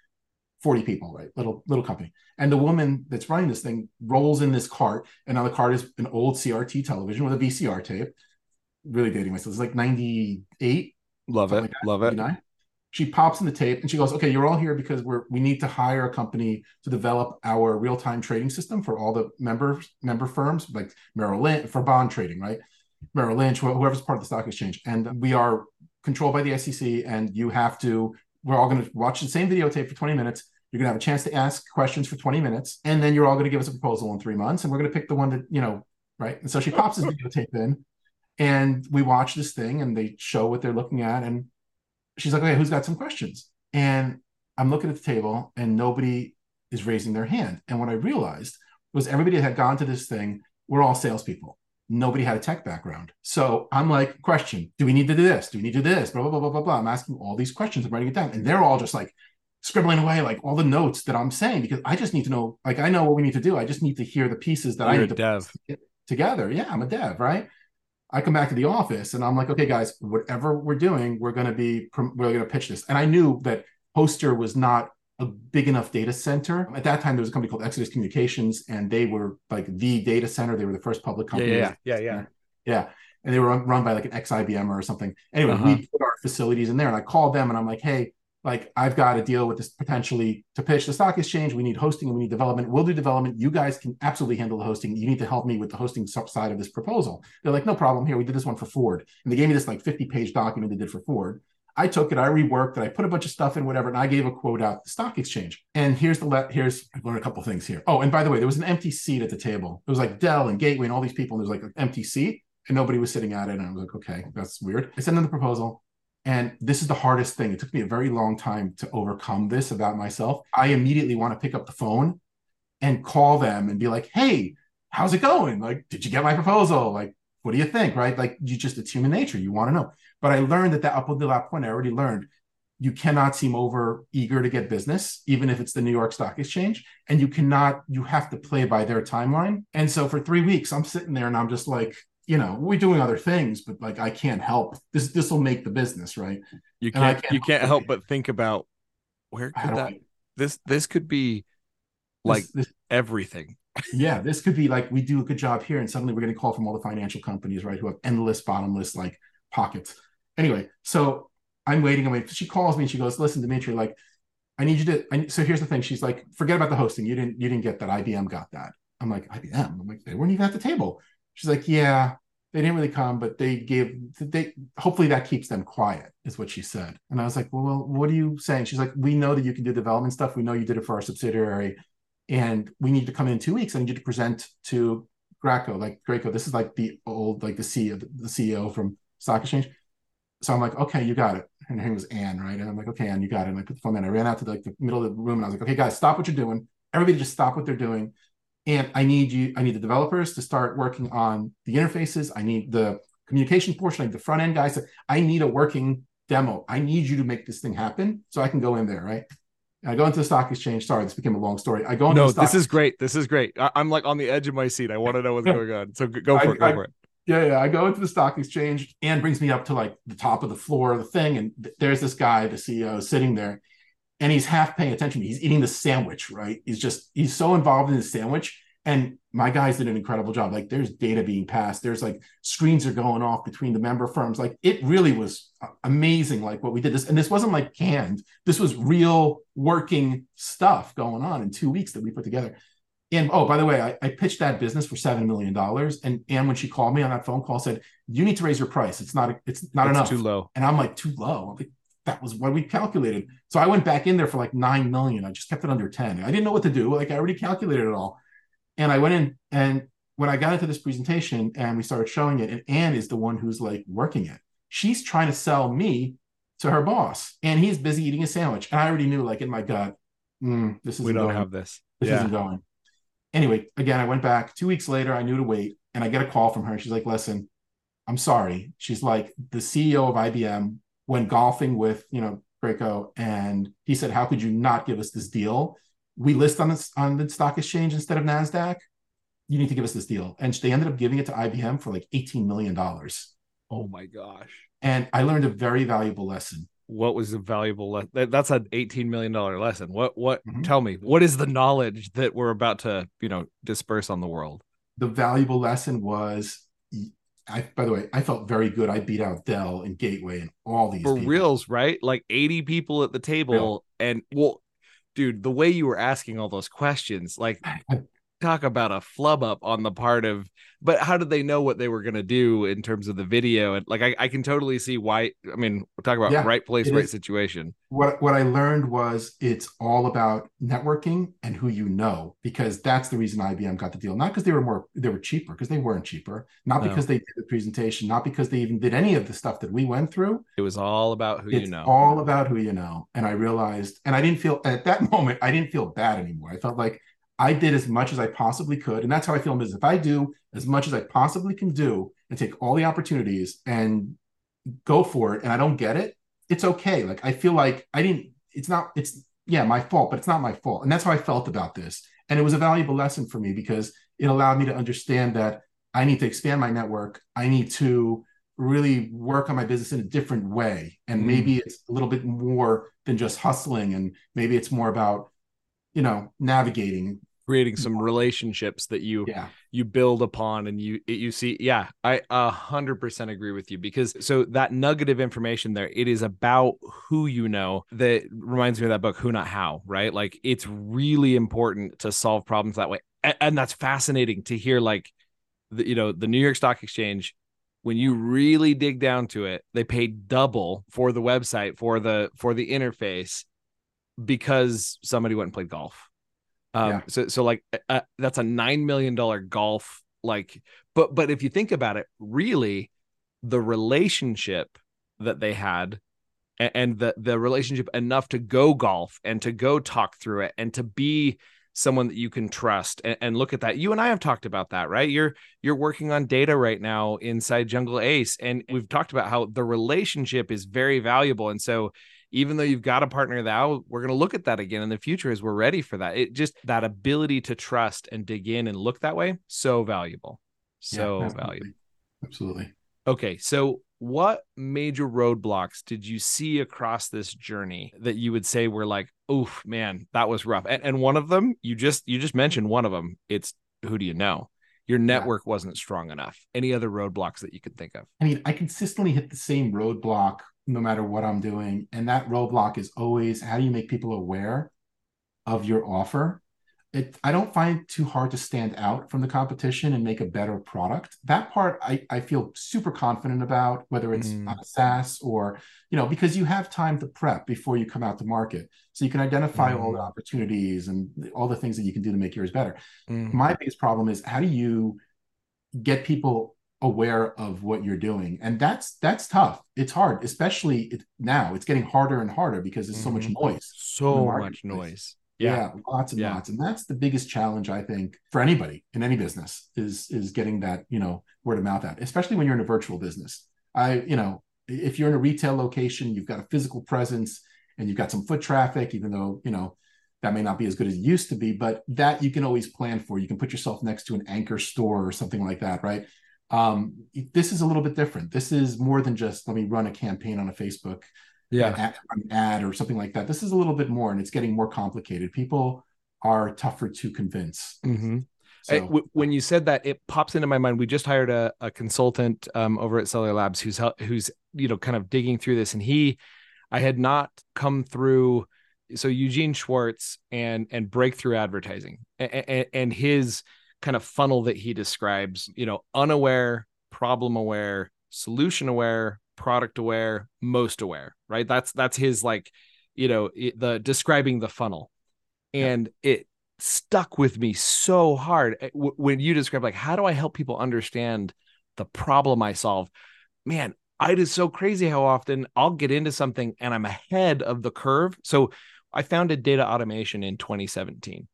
[0.62, 1.28] 40 people, right?
[1.36, 2.12] Little little company.
[2.38, 5.74] And the woman that's running this thing rolls in this cart, and on the cart
[5.74, 8.08] is an old CRT television with a VCR tape.
[8.84, 9.54] Really dating myself.
[9.54, 10.94] It's like 98.
[11.26, 11.62] Love it.
[11.62, 12.43] Like Love it
[12.94, 15.40] she pops in the tape and she goes, "Okay, you're all here because we're we
[15.40, 19.30] need to hire a company to develop our real time trading system for all the
[19.40, 22.60] member member firms like Merrill Lynch for bond trading, right?
[23.12, 25.64] Merrill Lynch, whoever's part of the stock exchange, and we are
[26.04, 28.14] controlled by the SEC, and you have to.
[28.44, 30.44] We're all going to watch the same videotape for 20 minutes.
[30.70, 33.26] You're going to have a chance to ask questions for 20 minutes, and then you're
[33.26, 35.08] all going to give us a proposal in three months, and we're going to pick
[35.08, 35.84] the one that you know,
[36.20, 36.40] right?
[36.40, 37.84] And so she pops this videotape in,
[38.38, 41.46] and we watch this thing, and they show what they're looking at, and
[42.18, 43.50] she's like, okay, who's got some questions?
[43.72, 44.18] And
[44.56, 46.34] I'm looking at the table and nobody
[46.70, 47.60] is raising their hand.
[47.68, 48.56] And what I realized
[48.92, 51.58] was everybody had gone to this thing, we're all salespeople.
[51.88, 53.12] Nobody had a tech background.
[53.22, 55.48] So I'm like, question, do we need to do this?
[55.48, 56.10] Do we need to do this?
[56.10, 56.78] Blah, blah, blah, blah, blah, blah.
[56.78, 58.30] I'm asking all these questions, I'm writing it down.
[58.30, 59.12] And they're all just like
[59.60, 62.58] scribbling away like all the notes that I'm saying because I just need to know,
[62.64, 63.56] like I know what we need to do.
[63.56, 65.50] I just need to hear the pieces that You're I need to dev.
[66.06, 66.50] together.
[66.50, 67.48] Yeah, I'm a dev, right?
[68.14, 71.32] I come back to the office and I'm like, okay, guys, whatever we're doing, we're
[71.32, 72.84] going to be, we're going to pitch this.
[72.88, 73.64] And I knew that
[73.96, 76.70] Hoster was not a big enough data center.
[76.76, 80.02] At that time, there was a company called Exodus Communications, and they were like the
[80.02, 80.56] data center.
[80.56, 81.56] They were the first public company.
[81.56, 82.24] Yeah, yeah, yeah, yeah.
[82.64, 82.88] Yeah.
[83.24, 85.14] And they were run by like an ex IBM or something.
[85.32, 85.64] Anyway, uh-huh.
[85.64, 88.12] we put our facilities in there, and I called them, and I'm like, hey,
[88.44, 91.54] like I've got to deal with this potentially to pitch the stock exchange.
[91.54, 92.68] We need hosting and we need development.
[92.68, 93.38] We'll do development.
[93.38, 94.94] You guys can absolutely handle the hosting.
[94.96, 97.24] You need to help me with the hosting side of this proposal.
[97.42, 98.06] They're like, no problem.
[98.06, 99.04] Here, we did this one for Ford.
[99.24, 101.40] And they gave me this like 50 page document they did for Ford.
[101.76, 103.98] I took it, I reworked it, I put a bunch of stuff in, whatever, and
[103.98, 105.64] I gave a quote out the stock exchange.
[105.74, 107.82] And here's the let here's I learned a couple things here.
[107.88, 109.82] Oh, and by the way, there was an empty seat at the table.
[109.86, 111.72] It was like Dell and Gateway and all these people, and there was like an
[111.76, 113.58] empty seat, and nobody was sitting at it.
[113.58, 114.92] And I was like, okay, that's weird.
[114.96, 115.82] I sent them the proposal.
[116.24, 117.52] And this is the hardest thing.
[117.52, 120.46] It took me a very long time to overcome this about myself.
[120.54, 122.20] I immediately want to pick up the phone
[122.80, 124.54] and call them and be like, hey,
[124.88, 125.60] how's it going?
[125.60, 126.92] Like, did you get my proposal?
[126.92, 127.94] Like, what do you think?
[127.94, 128.16] Right?
[128.16, 129.38] Like you just it's human nature.
[129.38, 129.92] You want to know.
[130.22, 132.26] But I learned that that up until that point, I already learned
[132.80, 136.38] you cannot seem over eager to get business, even if it's the New York Stock
[136.38, 136.84] Exchange.
[137.08, 139.64] And you cannot, you have to play by their timeline.
[139.74, 142.78] And so for three weeks, I'm sitting there and I'm just like, you know, we're
[142.78, 144.76] doing other things, but like I can't help.
[144.92, 146.40] This this will make the business, right?
[146.80, 148.66] You can't, can't you can't help but think about
[149.30, 149.94] where could that
[150.36, 151.44] this this could be
[152.24, 153.56] like this, this, everything.
[153.92, 156.36] yeah, this could be like we do a good job here, and suddenly we're getting
[156.36, 157.78] called from all the financial companies, right?
[157.78, 159.18] Who have endless, bottomless like
[159.52, 159.94] pockets.
[160.38, 161.30] Anyway, so
[161.66, 162.06] I'm waiting.
[162.06, 162.28] I'm waiting.
[162.28, 163.96] She calls me and she goes, "Listen, Dimitri, like,
[164.58, 165.82] I need you to." I, so here's the thing.
[165.82, 167.06] She's like, "Forget about the hosting.
[167.06, 167.40] You didn't.
[167.40, 167.88] You didn't get that.
[167.88, 171.00] IBM got that." I'm like, "IBM." I'm like, "They weren't even at the table."
[171.34, 172.16] She's like, "Yeah,
[172.52, 173.96] they didn't really come, but they gave.
[174.20, 176.98] They hopefully that keeps them quiet," is what she said.
[177.10, 179.52] And I was like, "Well, what are you saying?" She's like, "We know that you
[179.52, 180.36] can do development stuff.
[180.36, 181.76] We know you did it for our subsidiary,
[182.28, 183.74] and we need to come in two weeks.
[183.74, 185.06] I need you to present to
[185.40, 186.30] Grasso, like Grasso.
[186.30, 189.68] This is like the old, like the CEO, the CEO from Stock Exchange."
[190.42, 192.58] So I'm like, "Okay, you got it." And her name was Anne, right?
[192.58, 193.50] And I'm like, okay, Anne, you got it.
[193.50, 194.04] And I put the phone down.
[194.04, 195.74] I ran out to like the middle of the room and I was like, okay,
[195.74, 196.68] guys, stop what you're doing.
[196.92, 198.12] Everybody just stop what they're doing.
[198.66, 202.30] And I need you, I need the developers to start working on the interfaces.
[202.34, 202.98] I need the
[203.28, 204.78] communication portion, I need the front end guys.
[205.08, 206.64] I need a working demo.
[206.68, 209.24] I need you to make this thing happen so I can go in there, right?
[209.82, 210.86] And I go into the stock exchange.
[210.86, 211.84] Sorry, this became a long story.
[211.84, 212.98] I go into no, this is great.
[212.98, 213.52] This is great.
[213.58, 214.90] I- am like on the edge of my seat.
[214.90, 215.94] I want to know what's going on.
[215.94, 216.58] So go for I, it.
[216.58, 216.92] Go I, for it.
[217.26, 217.60] Yeah, yeah.
[217.60, 218.94] I go into the stock exchange.
[219.02, 221.52] and brings me up to like the top of the floor of the thing, and
[221.62, 223.60] th- there's this guy, the CEO, sitting there,
[224.20, 225.22] and he's half paying attention.
[225.22, 226.62] He's eating the sandwich, right?
[226.64, 228.60] He's just he's so involved in the sandwich.
[228.86, 230.52] And my guys did an incredible job.
[230.52, 231.82] Like there's data being passed.
[231.82, 234.38] There's like screens are going off between the member firms.
[234.38, 235.50] Like it really was
[235.82, 236.42] amazing.
[236.42, 238.22] Like what we did this, and this wasn't like canned.
[238.44, 242.56] This was real working stuff going on in two weeks that we put together.
[243.10, 246.00] And oh, by the way, I, I pitched that business for seven million dollars.
[246.02, 248.58] And and when she called me on that phone call, said, "You need to raise
[248.58, 249.00] your price.
[249.00, 250.10] It's not it's not it's enough.
[250.10, 251.70] Too low." And I'm like, "Too low." I'm like,
[252.06, 253.26] that was what we calculated.
[253.48, 255.24] So I went back in there for like nine million.
[255.24, 256.22] I just kept it under ten.
[256.22, 256.94] I didn't know what to do.
[256.94, 258.18] Like I already calculated it all.
[258.76, 262.38] And I went in and when I got into this presentation and we started showing
[262.40, 264.38] it, and Anne is the one who's like working it.
[264.68, 266.14] She's trying to sell me
[266.60, 268.68] to her boss, and he's busy eating a sandwich.
[268.70, 269.96] And I already knew, like in my gut,
[270.42, 271.36] mm, this is we don't going.
[271.36, 271.80] have this.
[272.00, 272.16] This yeah.
[272.16, 272.62] isn't going
[273.34, 275.12] anyway, again, I went back two weeks later.
[275.12, 276.78] I knew to wait, and I get a call from her.
[276.78, 277.50] She's like, "Listen,
[278.06, 283.70] I'm sorry." She's like, "The CEO of IBM went golfing with you know Grasso, and
[283.84, 285.76] he said, "How could you not give us this deal?
[286.16, 288.76] We list on the on the stock exchange instead of Nasdaq.
[289.48, 291.80] You need to give us this deal." And they ended up giving it to IBM
[291.80, 293.34] for like 18 million dollars.
[293.70, 294.50] Oh my gosh!
[294.82, 299.08] And I learned a very valuable lesson what was a valuable le- that's an 18
[299.08, 300.62] million dollar lesson what what mm-hmm.
[300.62, 304.26] tell me what is the knowledge that we're about to you know disperse on the
[304.26, 304.62] world
[304.98, 306.60] the valuable lesson was
[307.48, 308.88] I, by the way, I felt very good.
[308.88, 311.28] I beat out Dell and Gateway and all these for people.
[311.28, 311.98] reals, right?
[312.02, 313.54] Like 80 people at the table.
[313.54, 313.84] Real.
[314.00, 314.62] And well,
[315.14, 317.62] dude, the way you were asking all those questions, like
[318.40, 320.48] talk about a flub up on the part of
[320.84, 323.24] but how did they know what they were going to do in terms of the
[323.24, 323.72] video?
[323.72, 326.64] And like I, I can totally see why i mean we'll talk about yeah, right
[326.64, 327.10] place right is.
[327.10, 327.74] situation.
[327.88, 333.08] What what i learned was it's all about networking and who you know because that's
[333.08, 334.14] the reason ibm got the deal.
[334.14, 336.90] Not because they were more they were cheaper because they weren't cheaper not no.
[336.90, 339.72] because they did the presentation not because they even did any of the stuff that
[339.72, 340.44] we went through.
[340.58, 341.84] It was all about who it's you know.
[341.86, 345.38] all about who you know and i realized and i didn't feel at that moment
[345.40, 346.50] i didn't feel bad anymore.
[346.50, 347.00] I felt like
[347.38, 349.02] I did as much as I possibly could.
[349.02, 349.78] And that's how I feel in business.
[349.78, 353.60] If I do as much as I possibly can do and take all the opportunities
[353.66, 354.16] and
[354.84, 356.16] go for it and I don't get it,
[356.48, 357.04] it's okay.
[357.04, 360.40] Like I feel like I didn't, it's not, it's yeah, my fault, but it's not
[360.40, 360.82] my fault.
[360.82, 362.06] And that's how I felt about this.
[362.28, 365.62] And it was a valuable lesson for me because it allowed me to understand that
[365.92, 367.20] I need to expand my network.
[367.36, 368.24] I need to
[368.56, 370.98] really work on my business in a different way.
[371.08, 371.26] And mm.
[371.26, 373.94] maybe it's a little bit more than just hustling.
[373.94, 375.30] And maybe it's more about
[375.94, 377.20] you know navigating.
[377.46, 379.48] Creating some relationships that you yeah.
[379.70, 381.58] you build upon and you you see.
[381.60, 385.90] Yeah i a hundred percent agree with you because so that nugget of information there
[385.94, 389.82] it is about who you know that reminds me of that book who not how
[389.84, 390.14] right?
[390.14, 393.00] Like it's really important to solve problems that way.
[393.22, 395.12] And, and that's fascinating to hear like
[395.74, 397.34] the, you know the new york stock exchange
[397.82, 402.30] when you really dig down to it they paid double for the website for the
[402.36, 403.44] for the interface
[404.22, 406.08] because somebody went and played golf.
[406.72, 407.00] Um, yeah.
[407.08, 410.60] so so like uh, that's a nine million dollar golf like,
[410.94, 412.90] but but if you think about it, really,
[413.42, 414.78] the relationship
[415.20, 416.00] that they had,
[416.58, 420.54] and, and the the relationship enough to go golf and to go talk through it
[420.58, 421.38] and to be
[421.76, 424.46] someone that you can trust and, and, look at that you and i have talked
[424.46, 428.88] about that right you're you're working on data right now inside jungle ace and we've
[428.88, 431.92] talked about how the relationship is very valuable and so
[432.34, 434.88] even though you've got a partner now we're going to look at that again in
[434.88, 436.16] the future as we're ready for that.
[436.16, 440.40] It just that ability to trust and dig in and look that way so valuable
[440.80, 441.46] so yeah, absolutely.
[441.46, 441.78] valuable.
[442.24, 442.72] absolutely.
[443.06, 448.68] Okay so what major roadblocks did you see across this journey that you would say
[448.68, 452.18] were like oof man that was rough and, and one of them you just you
[452.18, 454.48] just mentioned one of them it's who do you know?
[454.86, 455.50] Your network yeah.
[455.50, 456.38] wasn't strong enough.
[456.54, 458.04] Any other roadblocks that you could think of?
[458.20, 462.28] I mean i consistently hit the same roadblock no matter what i'm doing and that
[462.28, 464.70] roadblock is always how do you make people aware
[465.46, 466.42] of your offer
[466.94, 470.20] it, I don't find it too hard to stand out from the competition and make
[470.20, 471.16] a better product.
[471.24, 474.48] That part I, I feel super confident about, whether it's mm.
[474.48, 475.58] a SaaS or,
[475.90, 478.70] you know, because you have time to prep before you come out to market.
[478.92, 479.80] So you can identify mm.
[479.80, 482.76] all the opportunities and all the things that you can do to make yours better.
[483.10, 483.34] Mm.
[483.34, 484.98] My biggest problem is how do you
[485.82, 486.53] get people
[486.84, 488.38] aware of what you're doing.
[488.42, 489.62] And that's that's tough.
[489.74, 493.46] It's hard especially it, now it's getting harder and harder because there's so much mm-hmm.
[493.46, 495.16] noise so much noise.
[495.38, 495.56] Yeah.
[495.56, 496.34] yeah, lots and yeah.
[496.34, 496.48] lots.
[496.50, 500.60] And that's the biggest challenge i think for anybody in any business is is getting
[500.60, 503.48] that you know word of mouth out especially when you're in a virtual business.
[503.74, 507.40] I you know if you're in a retail location you've got a physical presence
[507.78, 509.76] and you've got some foot traffic even though you know
[510.22, 512.44] that may not be as good as it used to be but that you can
[512.44, 513.18] always plan for.
[513.18, 516.06] You can put yourself next to an anchor store or something like that right
[516.54, 516.94] um,
[517.32, 519.90] this is a little bit different this is more than just let me run a
[519.90, 521.02] campaign on a facebook
[521.50, 524.30] yeah an ad or something like that this is a little bit more and it's
[524.30, 525.84] getting more complicated people
[526.22, 528.18] are tougher to convince mm-hmm.
[528.64, 530.78] So, w- when you said that, it pops into my mind.
[530.78, 534.78] We just hired a, a consultant um, over at Seller Labs who's who's you know
[534.78, 536.16] kind of digging through this, and he,
[536.72, 538.46] I had not come through.
[538.94, 543.42] So Eugene Schwartz and and breakthrough advertising and, and his
[543.84, 545.50] kind of funnel that he describes.
[545.54, 551.46] You know, unaware, problem aware, solution aware, product aware, most aware, right?
[551.46, 552.50] That's that's his like,
[552.94, 554.90] you know, the describing the funnel.
[555.52, 556.12] And yeah.
[556.12, 556.26] it
[556.58, 560.56] stuck with me so hard eh, when you describe like how do I help people
[560.56, 561.34] understand
[561.76, 562.88] the problem I solve?
[563.44, 563.74] Man,
[564.08, 567.70] it is so crazy how often I'll get into something and I'm ahead of the
[567.70, 568.16] curve.
[568.24, 568.50] So
[568.92, 571.28] I founded data automation in 2017.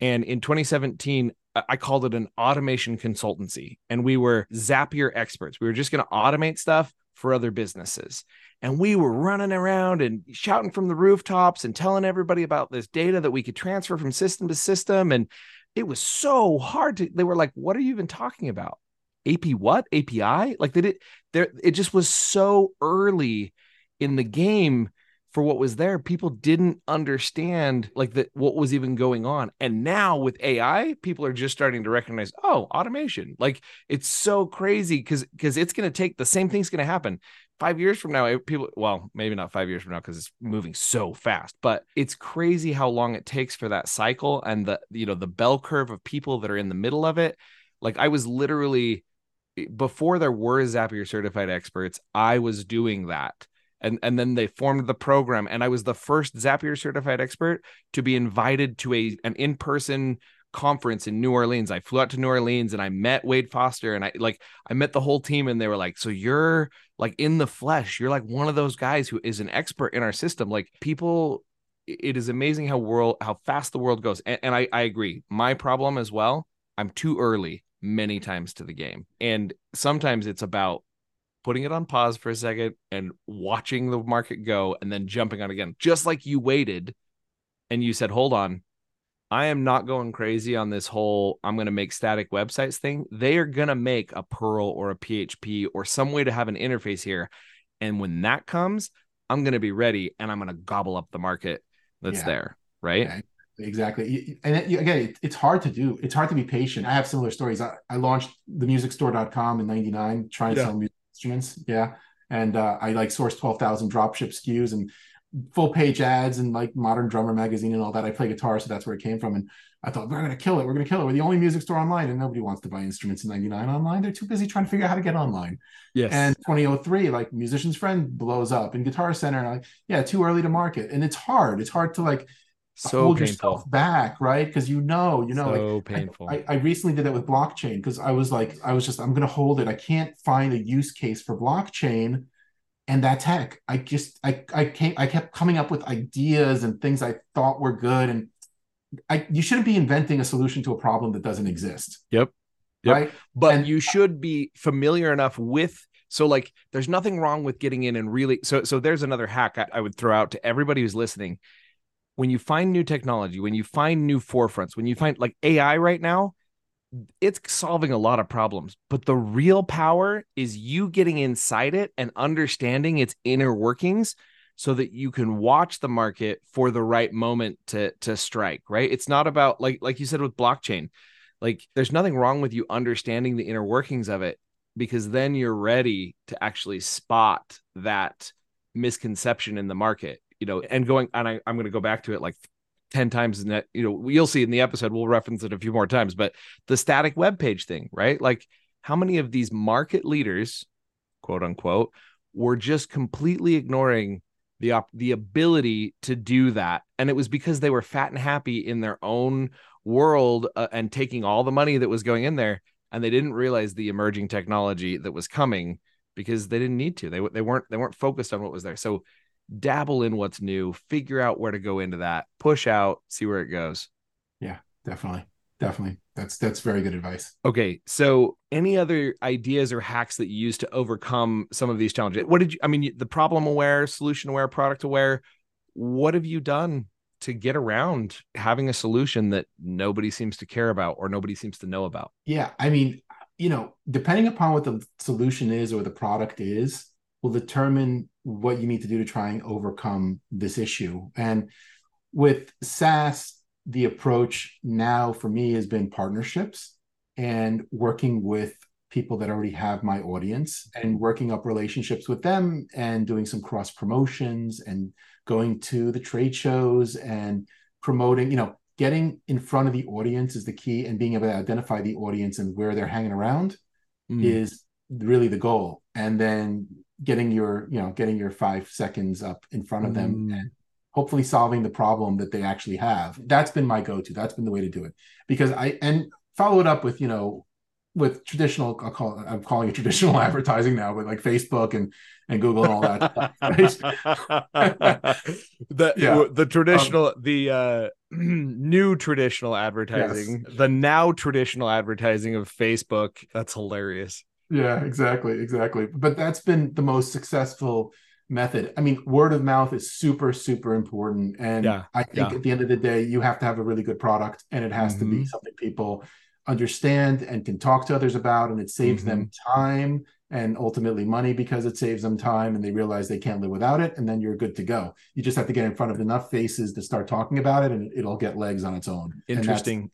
[0.00, 3.78] And in 2017, I called it an automation consultancy.
[3.88, 5.60] And we were Zapier experts.
[5.60, 8.24] We were just going to automate stuff for other businesses.
[8.62, 12.86] And we were running around and shouting from the rooftops and telling everybody about this
[12.86, 15.12] data that we could transfer from system to system.
[15.12, 15.28] And
[15.74, 18.78] it was so hard to, they were like, what are you even talking about?
[19.26, 19.86] AP what?
[19.92, 20.56] API?
[20.58, 20.96] Like they did
[21.32, 23.52] there, it just was so early
[23.98, 24.90] in the game
[25.32, 29.50] for what was there people didn't understand like that what was even going on.
[29.60, 33.36] And now with ai people are just starting to recognize oh automation.
[33.38, 36.84] Like it's so crazy because because it's going to take the same thing's going to
[36.84, 37.20] happen.
[37.60, 40.74] Five years from now people well maybe not five years from now because it's moving
[40.74, 45.06] so fast but it's crazy how long it takes for that cycle and the you
[45.06, 47.36] know the bell curve of people that are in the middle of it.
[47.80, 49.04] Like i was literally
[49.56, 53.46] eh, before there were zapier certified experts i was doing that
[53.80, 55.48] and and then they formed the program.
[55.50, 60.18] And i was the first zapier certified expert to be invited to a an in-person
[60.52, 61.70] conference in new orleans.
[61.70, 64.74] I flew out to new orleans and i met wade foster and i like i
[64.74, 67.98] met the whole team and they were like so you're like in the flesh.
[67.98, 70.50] You're like one of those guys who is an expert in our system.
[70.50, 71.42] Like people
[71.86, 74.20] it is amazing how world how fast the world goes.
[74.20, 75.22] And, and i i agree.
[75.28, 79.06] My problem as well i'm too early many times to the game.
[79.20, 80.84] And sometimes it's about
[81.44, 85.42] putting it on pause for a second and watching the market go and then jumping
[85.42, 86.94] on again just like you waited
[87.70, 88.62] and you said hold on.
[89.32, 93.04] I am not going crazy on this whole i'm going to make static websites thing.
[93.12, 96.48] They are going to make a perl or a php or some way to have
[96.48, 97.30] an interface here.
[97.80, 98.90] And when that comes
[99.28, 101.62] i'm going to be ready and i'm going to gobble up the market
[102.02, 102.24] that's yeah.
[102.24, 103.02] there right?
[103.02, 103.20] Yeah
[103.62, 104.38] exactly.
[104.42, 105.98] And again it's hard to do.
[106.02, 106.86] It's hard to be patient.
[106.86, 107.60] I have similar stories.
[107.60, 111.58] I, I launched the musicstore.com in 99 trying to sell music instruments.
[111.66, 111.94] Yeah.
[112.30, 114.90] And uh, I like sourced 12,000 dropship SKUs and
[115.52, 118.04] full page ads and like modern drummer magazine and all that.
[118.04, 119.34] I play guitar, so that's where it came from.
[119.34, 119.50] And
[119.82, 120.66] I thought, we're going to kill it.
[120.66, 121.04] We're going to kill it.
[121.04, 124.02] We're the only music store online, and nobody wants to buy instruments in 99 online.
[124.02, 125.58] They're too busy trying to figure out how to get online.
[125.94, 126.12] Yes.
[126.12, 129.38] And 2003, like Musician's Friend blows up and Guitar Center.
[129.38, 130.90] And I'm like, yeah, too early to market.
[130.90, 131.60] And it's hard.
[131.60, 132.28] It's hard to like
[132.74, 133.32] so hold painful.
[133.32, 134.46] yourself back, right?
[134.46, 136.28] Because you know, you know, so like painful.
[136.30, 139.10] I, I, recently did that with blockchain because I was like, I was just, I'm
[139.10, 139.68] going to hold it.
[139.68, 142.24] I can't find a use case for blockchain,
[142.88, 143.60] and that's heck.
[143.68, 147.60] I just, I, I came, I kept coming up with ideas and things I thought
[147.60, 148.28] were good, and
[149.08, 151.98] I, you shouldn't be inventing a solution to a problem that doesn't exist.
[152.10, 152.30] Yep.
[152.82, 152.94] Yep.
[152.94, 153.10] Right.
[153.34, 157.84] But And- you should be familiar enough with so like there's nothing wrong with getting
[157.84, 160.80] in and really so so there's another hack I, I would throw out to everybody
[160.82, 161.38] who's listening.
[162.20, 165.78] When you find new technology, when you find new forefronts, when you find like AI
[165.78, 166.34] right now,
[167.18, 168.76] it's solving a lot of problems.
[168.90, 174.16] But the real power is you getting inside it and understanding its inner workings
[174.54, 178.92] so that you can watch the market for the right moment to to strike, right?
[178.92, 180.90] It's not about like like you said with blockchain
[181.40, 184.38] like there's nothing wrong with you understanding the inner workings of it
[184.76, 188.30] because then you're ready to actually spot that
[188.74, 192.04] misconception in the market you know and going and I, i'm going to go back
[192.04, 192.34] to it like
[192.90, 195.58] 10 times in that you know you'll see in the episode we'll reference it a
[195.58, 196.34] few more times but
[196.66, 198.20] the static web page thing right?
[198.20, 198.46] Like
[198.82, 200.64] how many of these market leaders
[201.22, 201.92] quote unquote
[202.32, 204.22] were just completely ignoring
[204.60, 206.82] the op- the ability to do that?
[206.98, 209.50] And it was because they were fat and happy in their own
[209.84, 212.62] world uh, and taking all the money that was going in there
[212.92, 215.78] and they didn't realize the emerging technology that was coming
[216.16, 217.10] because they didn't need to.
[217.10, 218.76] They, they weren't they weren't focused on what was there.
[218.76, 219.04] So
[219.58, 223.40] dabble in what's new figure out where to go into that push out see where
[223.40, 223.88] it goes
[224.40, 225.24] Yeah, Definitely.
[225.58, 225.98] Definitely.
[226.16, 227.34] That's that's very good advice.
[227.44, 231.92] okay so any other ideas or hacks that you use to overcome some of these
[231.92, 235.22] challenges what did you i mean the problem aware solution aware product aware
[235.74, 236.86] what have you done
[237.22, 241.58] to get around having a solution that nobody seems to care about or nobody seems
[241.58, 242.50] to know about Yeah.
[242.58, 243.02] I mean,
[243.36, 246.86] you know, depending upon what the solution is or the product is,
[247.22, 251.08] will determine what you need to do to try and overcome this issue.
[251.16, 251.50] And
[252.12, 253.34] with SaaS,
[253.66, 256.76] the approach now for me has been partnerships
[257.16, 258.54] and working with
[258.90, 263.40] people that already have my audience and working up relationships with them and doing some
[263.40, 264.92] cross promotions and
[265.26, 267.46] going to the trade shows and
[267.82, 271.28] promoting, you know, getting in front of the audience is the key and being able
[271.28, 273.56] to identify the audience and where they're hanging around
[274.10, 274.24] Mm.
[274.24, 276.66] is really the goal and then
[277.02, 280.32] getting your you know getting your five seconds up in front of them Mm.
[280.38, 280.50] and
[280.92, 283.18] hopefully solving the problem that they actually have.
[283.26, 284.12] That's been my go-to.
[284.12, 284.94] That's been the way to do it.
[285.28, 287.46] Because i and follow it up with you know
[287.94, 291.92] with traditional i'll call i'm calling it traditional advertising now with like facebook and
[292.28, 293.00] and google and all that
[295.70, 296.24] the Yeah.
[296.30, 304.24] the traditional the uh new traditional advertising the now traditional advertising of facebook that's hilarious
[304.50, 305.86] Yeah, exactly, exactly.
[305.86, 307.92] But that's been the most successful
[308.28, 308.72] method.
[308.76, 311.36] I mean, word of mouth is super, super important.
[311.38, 312.36] And Yeah, I think yeah.
[312.36, 314.64] at the end of the day, you have to have a really good product and
[314.64, 315.26] it has to be Mhm.
[315.28, 316.04] something people
[316.46, 318.50] understand and can talk to others about.
[318.50, 319.52] And it saves them Mm-hmm.
[319.60, 323.50] time and ultimately money because it saves them time and they realize they can't live
[323.50, 323.96] without it.
[323.96, 324.94] And then you're good to go.
[325.14, 327.72] You just have to get in front of enough faces to start talking about it
[327.72, 329.22] and it'll get legs on its own.
[329.28, 329.90] Interesting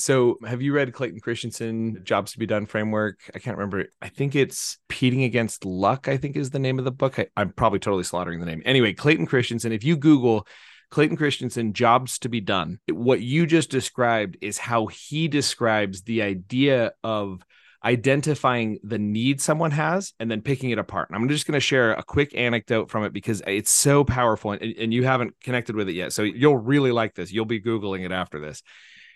[0.00, 4.08] so have you read clayton christensen jobs to be done framework i can't remember i
[4.08, 7.52] think it's competing against luck i think is the name of the book I, i'm
[7.52, 10.46] probably totally slaughtering the name anyway clayton christensen if you google
[10.90, 16.22] clayton christensen jobs to be done what you just described is how he describes the
[16.22, 17.42] idea of
[17.84, 21.08] identifying the need someone has and then picking it apart.
[21.08, 24.52] And I'm just going to share a quick anecdote from it because it's so powerful
[24.52, 26.12] and, and you haven't connected with it yet.
[26.12, 27.32] So you'll really like this.
[27.32, 28.62] You'll be Googling it after this.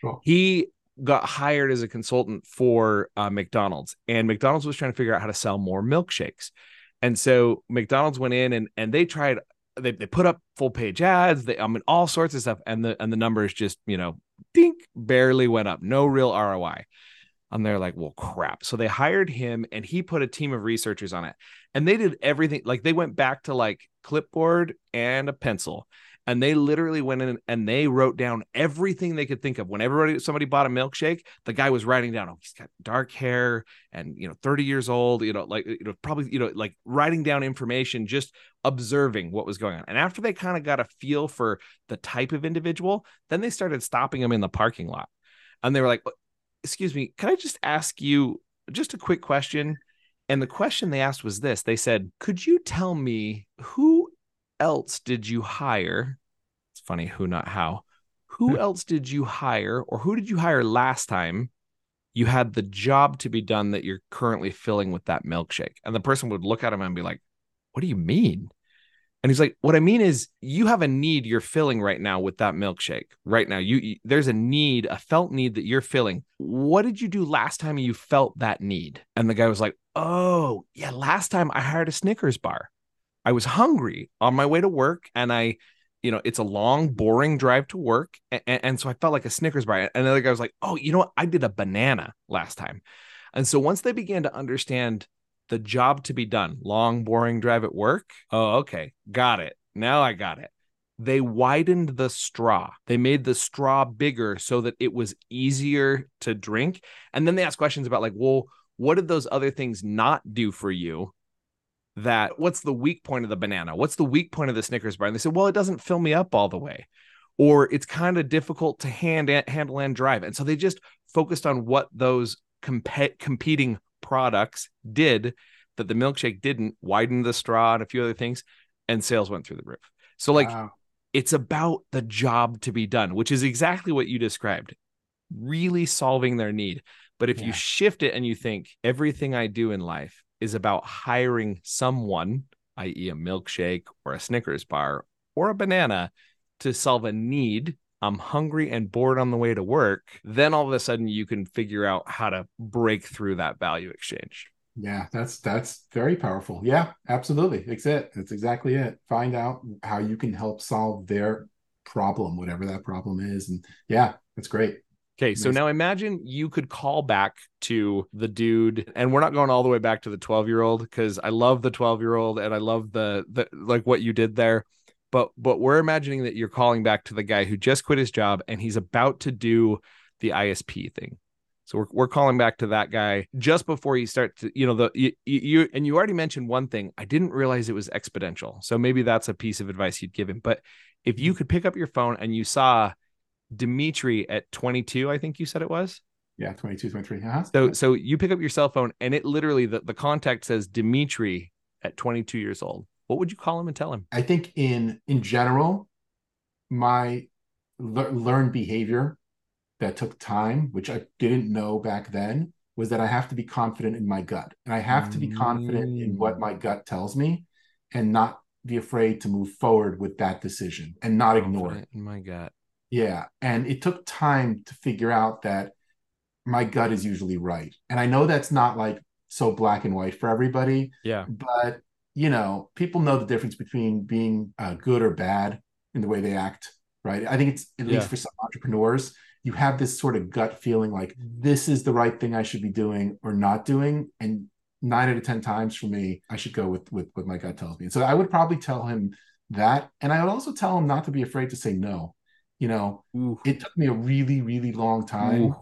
[0.03, 0.21] Cool.
[0.23, 0.69] He
[1.03, 5.21] got hired as a consultant for uh, McDonald's, and McDonald's was trying to figure out
[5.21, 6.51] how to sell more milkshakes.
[7.03, 9.39] And so McDonald's went in and and they tried
[9.77, 12.85] they, they put up full page ads, they I mean all sorts of stuff, and
[12.85, 14.19] the and the numbers just, you know,
[14.53, 16.85] dink barely went up, no real ROI.
[17.51, 18.65] And they're like, well, crap.
[18.65, 21.37] So they hired him and he put a team of researchers on it.
[21.73, 25.87] And they did everything like they went back to like clipboard and a pencil.
[26.27, 29.69] And they literally went in and they wrote down everything they could think of.
[29.69, 33.13] When everybody somebody bought a milkshake, the guy was writing down, oh, he's got dark
[33.13, 36.51] hair and you know, 30 years old, you know, like you know, probably, you know,
[36.55, 39.85] like writing down information, just observing what was going on.
[39.87, 43.51] And after they kind of got a feel for the type of individual, then they
[43.51, 45.09] started stopping him in the parking lot.
[45.63, 46.13] And they were like, oh,
[46.63, 48.41] excuse me, can I just ask you
[48.73, 49.77] just a quick question?
[50.29, 54.04] And the question they asked was this they said, Could you tell me who
[54.65, 56.19] else did you hire?
[56.73, 57.85] It's funny, who, not how.
[58.39, 58.63] Who Hmm.
[58.63, 61.51] else did you hire, or who did you hire last time
[62.15, 65.77] you had the job to be done that you're currently filling with that milkshake?
[65.85, 67.21] And the person would look at him and be like,
[67.73, 68.51] What do you mean?
[69.23, 72.21] And he's like, "What I mean is, you have a need you're filling right now
[72.21, 73.09] with that milkshake.
[73.25, 76.25] Right now, you, you there's a need, a felt need that you're filling.
[76.39, 79.77] What did you do last time you felt that need?" And the guy was like,
[79.97, 82.71] "Oh, yeah, last time I hired a Snickers bar.
[83.25, 85.57] I was hungry on my way to work, and I,
[86.03, 88.19] you know, it's a long, boring drive to work.
[88.31, 89.91] And, and, so I felt like a Snickers bar.
[89.95, 91.13] And the other guy was like, oh, you know what?
[91.17, 92.83] I did a banana last time.
[93.33, 95.07] And so once they began to understand
[95.49, 99.57] the job to be done, long, boring drive at work, oh, okay, got it.
[99.75, 100.51] Now I got it.
[100.99, 102.71] They widened the straw.
[102.87, 106.85] They made the straw bigger so that it was easier to drink.
[107.13, 108.45] And then they asked questions about, like, well,
[108.77, 111.13] what did those other things not do for you
[111.97, 113.77] that what's the weak point of the banana?
[113.77, 115.07] What's the weak point of the Snickers bar?
[115.07, 116.87] And they said, well, it doesn't fill me up all the way,
[117.39, 120.23] or it's kind of difficult to hand handle and drive.
[120.23, 120.81] And so they just
[121.13, 125.35] focused on what those comp- competing products did
[125.77, 128.45] that the milkshake didn't, widen the straw and a few other things,
[128.89, 129.91] and sales went through the roof.
[130.19, 130.71] So like wow.
[131.13, 134.75] it's about the job to be done, which is exactly what you described.
[135.37, 136.83] Really solving their need.
[137.19, 137.47] But if yeah.
[137.47, 142.45] you shift it and you think everything I do in life is about hiring someone,
[142.77, 146.13] i.e., a milkshake or a Snickers bar or a banana,
[146.61, 147.77] to solve a need.
[148.01, 150.03] I'm hungry and bored on the way to work.
[150.23, 153.89] Then all of a sudden, you can figure out how to break through that value
[153.91, 154.51] exchange.
[154.77, 156.61] Yeah, that's that's very powerful.
[156.63, 157.65] Yeah, absolutely.
[157.67, 158.13] That's it.
[158.15, 158.99] That's exactly it.
[159.09, 161.49] Find out how you can help solve their
[161.87, 163.49] problem, whatever that problem is.
[163.49, 164.81] And yeah, that's great.
[165.17, 169.49] Okay, so now imagine you could call back to the dude, and we're not going
[169.49, 172.17] all the way back to the 12 year old because I love the 12 year
[172.17, 174.65] old and I love the, the like what you did there.
[175.13, 178.11] But but we're imagining that you're calling back to the guy who just quit his
[178.11, 179.79] job and he's about to do
[180.19, 181.19] the ISP thing.
[181.67, 184.75] So we're, we're calling back to that guy just before you start to, you know,
[184.75, 186.93] the you, you and you already mentioned one thing.
[186.99, 188.65] I didn't realize it was exponential.
[188.65, 190.41] So maybe that's a piece of advice you'd give him.
[190.43, 190.61] But
[191.05, 191.37] if you mm.
[191.37, 192.93] could pick up your phone and you saw
[193.55, 196.01] Dimitri at 22, I think you said it was.
[196.37, 197.19] Yeah, 22, 23.
[197.19, 197.45] Uh-huh.
[197.45, 200.67] So so you pick up your cell phone and it literally the, the contact says
[200.67, 202.87] Dimitri at 22 years old.
[203.07, 204.07] What would you call him and tell him?
[204.11, 205.89] I think in in general,
[206.71, 207.29] my
[207.79, 209.17] le- learned behavior
[209.81, 213.45] that took time, which I didn't know back then, was that I have to be
[213.45, 214.55] confident in my gut.
[214.65, 217.45] And I have to be confident in what my gut tells me
[217.93, 221.89] and not be afraid to move forward with that decision and not ignore it.
[221.95, 222.53] In my gut.
[222.91, 223.25] Yeah.
[223.41, 225.73] And it took time to figure out that
[226.47, 227.75] my gut is usually right.
[227.89, 230.91] And I know that's not like so black and white for everybody.
[231.03, 231.25] Yeah.
[231.29, 231.81] But,
[232.15, 235.61] you know, people know the difference between being uh, good or bad
[235.95, 236.71] in the way they act,
[237.05, 237.27] right?
[237.27, 237.95] I think it's at yeah.
[237.95, 241.93] least for some entrepreneurs, you have this sort of gut feeling like this is the
[241.93, 244.11] right thing I should be doing or not doing.
[244.21, 244.47] And
[244.83, 247.57] nine out of 10 times for me, I should go with, with what my gut
[247.57, 247.87] tells me.
[247.87, 249.15] And so I would probably tell him
[249.51, 249.91] that.
[250.01, 252.15] And I would also tell him not to be afraid to say no
[252.59, 253.39] you know, Ooh.
[253.45, 255.57] it took me a really, really long time Ooh.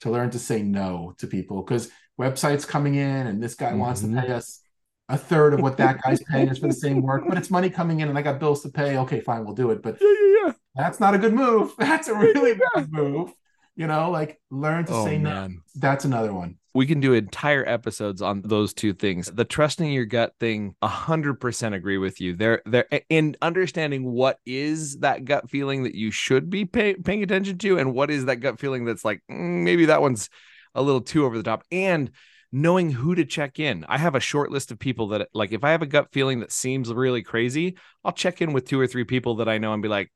[0.00, 1.90] to learn to say no to people because
[2.20, 3.78] websites coming in and this guy mm-hmm.
[3.78, 4.20] wants to mm-hmm.
[4.20, 4.60] pay us
[5.08, 7.70] a third of what that guy's paying us for the same work, but it's money
[7.70, 8.98] coming in and I got bills to pay.
[8.98, 9.82] Okay, fine, we'll do it.
[9.82, 10.52] But yeah, yeah, yeah.
[10.74, 11.72] that's not a good move.
[11.78, 13.32] That's a really bad move.
[13.74, 15.52] You know, like learn to oh, say man.
[15.52, 15.60] no.
[15.76, 16.56] That's another one.
[16.74, 19.30] We can do entire episodes on those two things.
[19.30, 22.34] The trusting your gut thing, a hundred percent agree with you.
[22.34, 27.22] There, there, in understanding what is that gut feeling that you should be pay, paying
[27.22, 30.28] attention to, and what is that gut feeling that's like mm, maybe that one's
[30.74, 32.10] a little too over the top, and
[32.52, 33.84] knowing who to check in.
[33.88, 36.40] I have a short list of people that like if I have a gut feeling
[36.40, 39.72] that seems really crazy, I'll check in with two or three people that I know
[39.72, 40.12] and be like,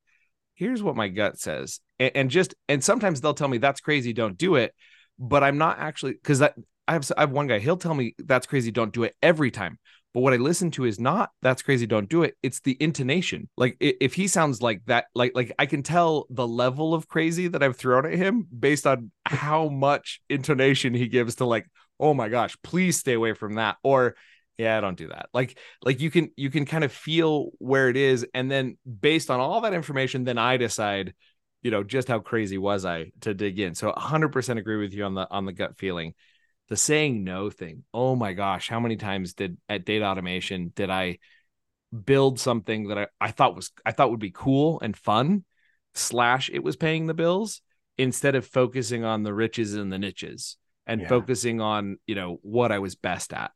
[0.57, 1.80] here's what my gut says.
[2.00, 4.74] And, and just and sometimes they'll tell me that's crazy, don't do it
[5.18, 6.54] but I'm not actually because that
[6.88, 7.59] I have I have one guy.
[7.59, 8.70] He'll tell me that's crazy.
[8.70, 9.78] Don't do it every time.
[10.14, 11.86] But what I listen to is not that's crazy.
[11.86, 12.36] Don't do it.
[12.42, 13.48] It's the intonation.
[13.57, 17.48] Like if he sounds like that, like like I can tell the level of crazy
[17.48, 21.66] that I've thrown at him based on how much intonation he gives to like,
[21.98, 23.76] oh my gosh, please stay away from that.
[23.82, 24.16] Or
[24.59, 25.28] yeah, I don't do that.
[25.34, 29.30] Like like you can you can kind of feel where it is, and then based
[29.30, 31.14] on all that information, then I decide
[31.66, 35.02] you know just how crazy was i to dig in so 100% agree with you
[35.02, 36.14] on the on the gut feeling
[36.68, 40.90] the saying no thing oh my gosh how many times did at data automation did
[40.90, 41.18] i
[42.04, 45.44] build something that I, I thought was i thought would be cool and fun
[45.94, 47.62] slash it was paying the bills
[47.98, 51.09] instead of focusing on the riches and the niches and yeah.
[51.09, 53.50] focusing on you know what i was best at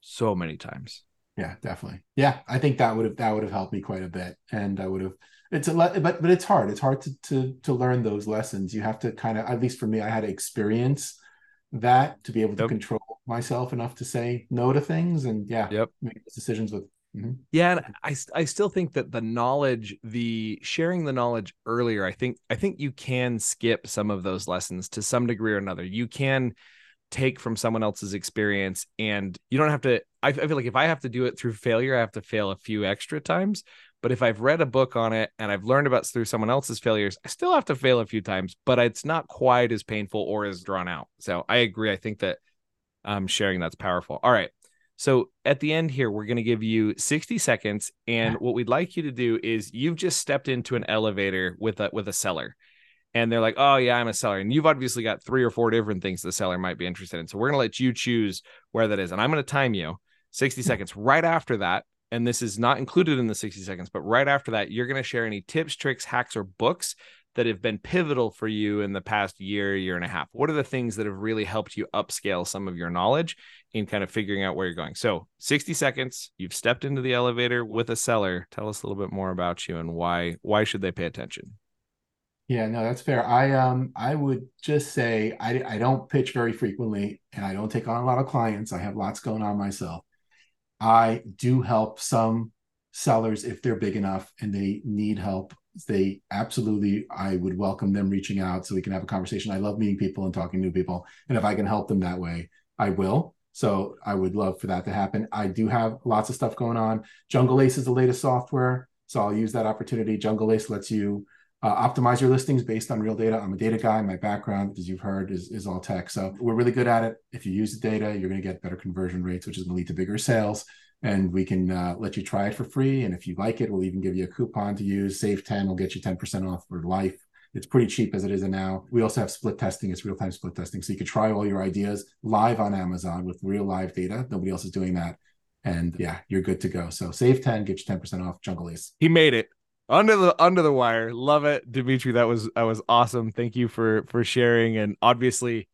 [0.00, 1.04] so many times.
[1.36, 2.00] Yeah definitely.
[2.16, 4.36] Yeah i think that would have that would have helped me quite a bit.
[4.52, 5.12] And i would have
[5.52, 6.70] it's a le- but but it's hard.
[6.70, 8.74] It's hard to to to learn those lessons.
[8.74, 11.18] You have to kind of at least for me i had to experience
[11.72, 12.68] that to be able to yep.
[12.68, 15.24] control myself enough to say no to things.
[15.24, 15.90] And yeah yep.
[16.02, 16.84] make decisions with
[17.16, 17.32] mm-hmm.
[17.52, 22.12] yeah and i i still think that the knowledge the sharing the knowledge earlier i
[22.12, 25.84] think i think you can skip some of those lessons to some degree or another.
[25.84, 26.54] You can
[27.10, 30.76] take from someone else's experience and you don't have to I, I feel like if
[30.76, 33.64] i have to do it through failure i have to fail a few extra times
[34.02, 36.78] But if I've read a book on it and I've learned about through someone else's
[36.78, 40.22] failures, I still have to fail a few times, but it's not quite as painful
[40.22, 41.08] or as drawn out.
[41.18, 41.92] So I agree.
[41.92, 42.38] I think that
[43.04, 44.18] um, sharing that's powerful.
[44.22, 44.50] All right.
[44.96, 47.90] So at the end here, we're going to give you 60 seconds.
[48.06, 51.80] And what we'd like you to do is you've just stepped into an elevator with
[51.80, 52.56] a with a seller.
[53.12, 54.38] And they're like, oh yeah, I'm a seller.
[54.38, 57.26] And you've obviously got three or four different things the seller might be interested in.
[57.26, 58.42] So we're gonna let you choose
[58.72, 59.12] where that is.
[59.12, 59.96] And I'm gonna time you
[60.30, 60.66] 60 hmm.
[60.66, 60.96] seconds.
[60.96, 64.52] Right after that, and this is not included in the 60 seconds, but right after
[64.52, 66.96] that, you're going to share any tips, tricks, hacks, or books
[67.36, 70.28] that have been pivotal for you in the past year, year and a half.
[70.32, 73.36] What are the things that have really helped you upscale some of your knowledge
[73.72, 74.96] in kind of figuring out where you're going?
[74.96, 78.48] So, 60 seconds, you've stepped into the elevator with a seller.
[78.50, 81.52] Tell us a little bit more about you and why why should they pay attention?
[82.50, 83.24] Yeah, no, that's fair.
[83.24, 87.70] I um I would just say I I don't pitch very frequently and I don't
[87.70, 88.72] take on a lot of clients.
[88.72, 90.04] I have lots going on myself.
[90.80, 92.50] I do help some
[92.90, 95.54] sellers if they're big enough and they need help.
[95.86, 99.52] They absolutely, I would welcome them reaching out so we can have a conversation.
[99.52, 101.06] I love meeting people and talking to people.
[101.28, 103.36] And if I can help them that way, I will.
[103.52, 105.28] So I would love for that to happen.
[105.30, 107.04] I do have lots of stuff going on.
[107.28, 108.88] Jungle Ace is the latest software.
[109.06, 110.18] So I'll use that opportunity.
[110.18, 111.26] Jungle Ace lets you
[111.62, 113.38] uh, optimize your listings based on real data.
[113.38, 114.00] I'm a data guy.
[114.00, 116.08] My background, as you've heard, is, is all tech.
[116.08, 117.16] So we're really good at it.
[117.32, 119.74] If you use the data, you're going to get better conversion rates, which is going
[119.74, 120.64] to lead to bigger sales.
[121.02, 123.04] And we can uh, let you try it for free.
[123.04, 125.20] And if you like it, we'll even give you a coupon to use.
[125.20, 127.18] Save 10 will get you 10% off for life.
[127.52, 128.84] It's pretty cheap as it is now.
[128.90, 129.90] We also have split testing.
[129.90, 130.82] It's real time split testing.
[130.82, 134.26] So you can try all your ideas live on Amazon with real live data.
[134.30, 135.16] Nobody else is doing that.
[135.64, 136.90] And yeah, you're good to go.
[136.90, 138.92] So save 10, get you 10% off Jungle Ace.
[138.98, 139.48] He made it
[139.90, 141.12] under the under the wire.
[141.12, 142.12] Love it dimitri.
[142.12, 143.32] That was that was awesome.
[143.32, 144.76] Thank you for for sharing.
[144.78, 145.68] And obviously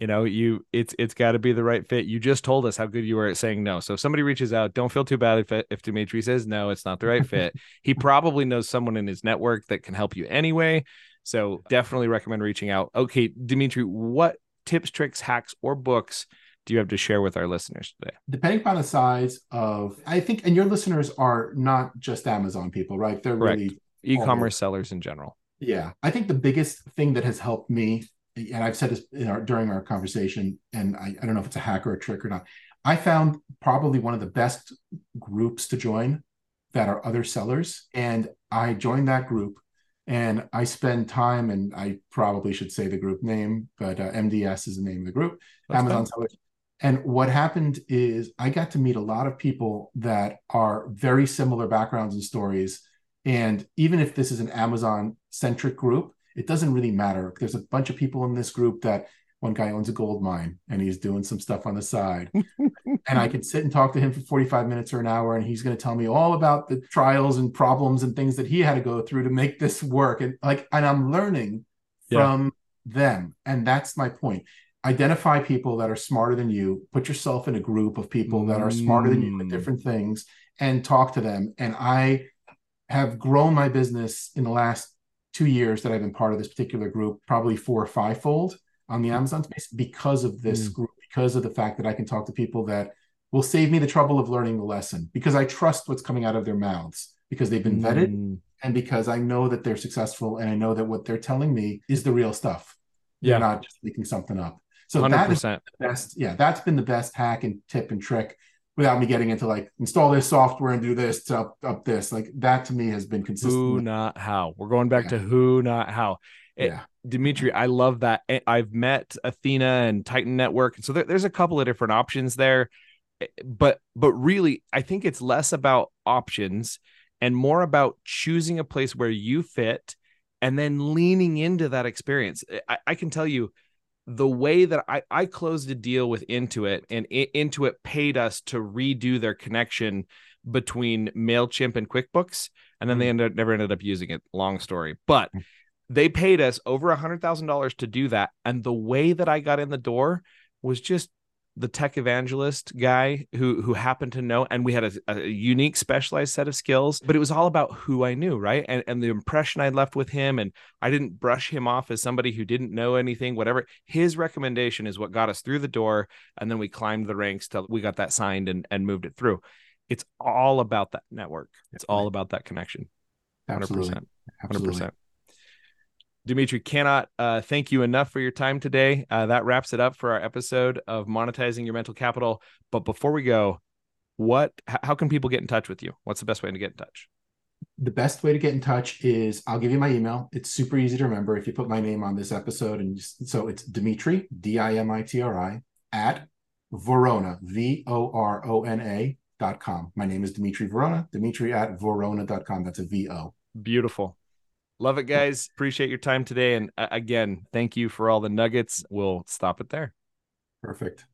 [0.00, 2.06] you know you it's it's got to be the right fit.
[2.06, 3.78] You just told us how good you were at saying no.
[3.80, 6.84] So if somebody reaches out don't feel too bad if if dimitri says no it's
[6.84, 7.54] not the right fit.
[7.82, 10.84] He probably knows someone in his network that can help you anyway.
[11.22, 12.90] So definitely recommend reaching out.
[12.94, 16.26] Okay dimitri what tips tricks hacks or books
[16.64, 18.16] do you have to share with our listeners today?
[18.30, 22.98] Depending upon the size of, I think, and your listeners are not just Amazon people,
[22.98, 23.22] right?
[23.22, 23.60] They're Correct.
[23.60, 25.36] really e-commerce sellers in general.
[25.60, 28.04] Yeah, I think the biggest thing that has helped me,
[28.36, 31.56] and I've said this our, during our conversation, and I, I don't know if it's
[31.56, 32.46] a hack or a trick or not.
[32.84, 34.74] I found probably one of the best
[35.18, 36.22] groups to join
[36.72, 39.58] that are other sellers, and I joined that group
[40.08, 44.66] and I spend time, and I probably should say the group name, but uh, MDS
[44.66, 45.38] is the name of the group,
[45.68, 46.36] That's Amazon Sellers
[46.82, 51.28] and what happened is I got to meet a lot of people that are very
[51.28, 52.82] similar backgrounds and stories.
[53.24, 57.32] And even if this is an Amazon centric group, it doesn't really matter.
[57.38, 59.06] There's a bunch of people in this group that
[59.38, 62.30] one guy owns a gold mine and he's doing some stuff on the side.
[62.58, 65.46] and I could sit and talk to him for 45 minutes or an hour, and
[65.46, 68.60] he's going to tell me all about the trials and problems and things that he
[68.60, 70.20] had to go through to make this work.
[70.20, 71.64] And like, and I'm learning
[72.08, 72.18] yeah.
[72.18, 72.52] from
[72.86, 73.36] them.
[73.46, 74.44] And that's my point
[74.84, 78.60] identify people that are smarter than you put yourself in a group of people that
[78.60, 79.50] are smarter than you with mm.
[79.50, 80.26] different things
[80.58, 82.24] and talk to them and i
[82.88, 84.88] have grown my business in the last
[85.32, 88.56] two years that i've been part of this particular group probably four or five fold
[88.88, 90.72] on the amazon space because of this mm.
[90.72, 92.90] group because of the fact that i can talk to people that
[93.30, 96.36] will save me the trouble of learning the lesson because i trust what's coming out
[96.36, 98.36] of their mouths because they've been vetted mm.
[98.64, 101.80] and because i know that they're successful and i know that what they're telling me
[101.88, 102.76] is the real stuff
[103.22, 103.38] yeah.
[103.38, 104.60] They're not just making something up.
[104.92, 105.10] So 100%.
[105.10, 106.20] that is the best.
[106.20, 108.36] Yeah, that's been the best hack and tip and trick
[108.76, 112.12] without me getting into like install this software and do this to up, up this.
[112.12, 113.54] Like that to me has been consistent.
[113.54, 114.52] Who, not how.
[114.54, 115.10] We're going back yeah.
[115.12, 116.18] to who, not how.
[116.56, 116.80] It, yeah.
[117.08, 118.20] Dimitri, I love that.
[118.46, 120.76] I've met Athena and Titan Network.
[120.82, 122.68] So there, there's a couple of different options there.
[123.22, 126.80] Eh, but but really, I think it's less about options
[127.22, 129.96] and more about choosing a place where you fit
[130.42, 132.44] and then leaning into that experience.
[132.68, 133.54] I, I can tell you
[134.06, 138.58] the way that I, I closed a deal with Intuit and Intuit paid us to
[138.58, 140.06] redo their connection
[140.48, 142.50] between MailChimp and QuickBooks.
[142.80, 144.22] And then they ended, never ended up using it.
[144.32, 144.96] Long story.
[145.06, 145.44] But mm.
[145.88, 148.30] they paid us over a hundred thousand dollars to do that.
[148.44, 150.22] And the way that I got in the door
[150.62, 151.08] was just
[151.56, 155.76] the tech evangelist guy who who happened to know and we had a, a, unique
[155.76, 158.64] specialized set of skills but it was all about who i knew right?
[158.68, 162.00] And, and the impression i left with him and i didn't brush him off as
[162.00, 163.66] somebody who didn't know anything whatever.
[163.84, 167.48] His recommendation is what got us through the door and then we climbed the ranks
[167.48, 169.40] till we got that signed and, and moved it through.
[169.88, 171.50] It's all about that network.
[171.72, 172.88] It's all about that connection.
[173.50, 174.04] 100%
[174.44, 174.88] Absolutely.
[176.24, 179.06] 100% Dimitri, cannot uh, thank you enough for your time today.
[179.10, 182.42] Uh, that wraps it up for our episode of monetizing your mental capital.
[182.70, 183.60] But before we go,
[184.16, 184.52] what?
[184.66, 185.92] How can people get in touch with you?
[186.04, 187.08] What's the best way to get in touch?
[187.78, 190.28] the best way to get in touch is I'll give you my email.
[190.32, 192.80] It's super easy to remember if you put my name on this episode.
[192.80, 195.62] And just, so it's Dimitri, D I M I T R I,
[195.92, 196.28] at
[196.72, 199.92] Vorona, V O R O N A dot com.
[199.96, 202.64] My name is Dimitri Vorona, Dimitri at Vorona dot com.
[202.64, 203.34] That's a V O.
[203.60, 204.16] Beautiful.
[204.82, 205.48] Love it, guys.
[205.54, 206.56] Appreciate your time today.
[206.56, 208.84] And uh, again, thank you for all the nuggets.
[208.90, 209.94] We'll stop it there.
[210.60, 211.06] Perfect.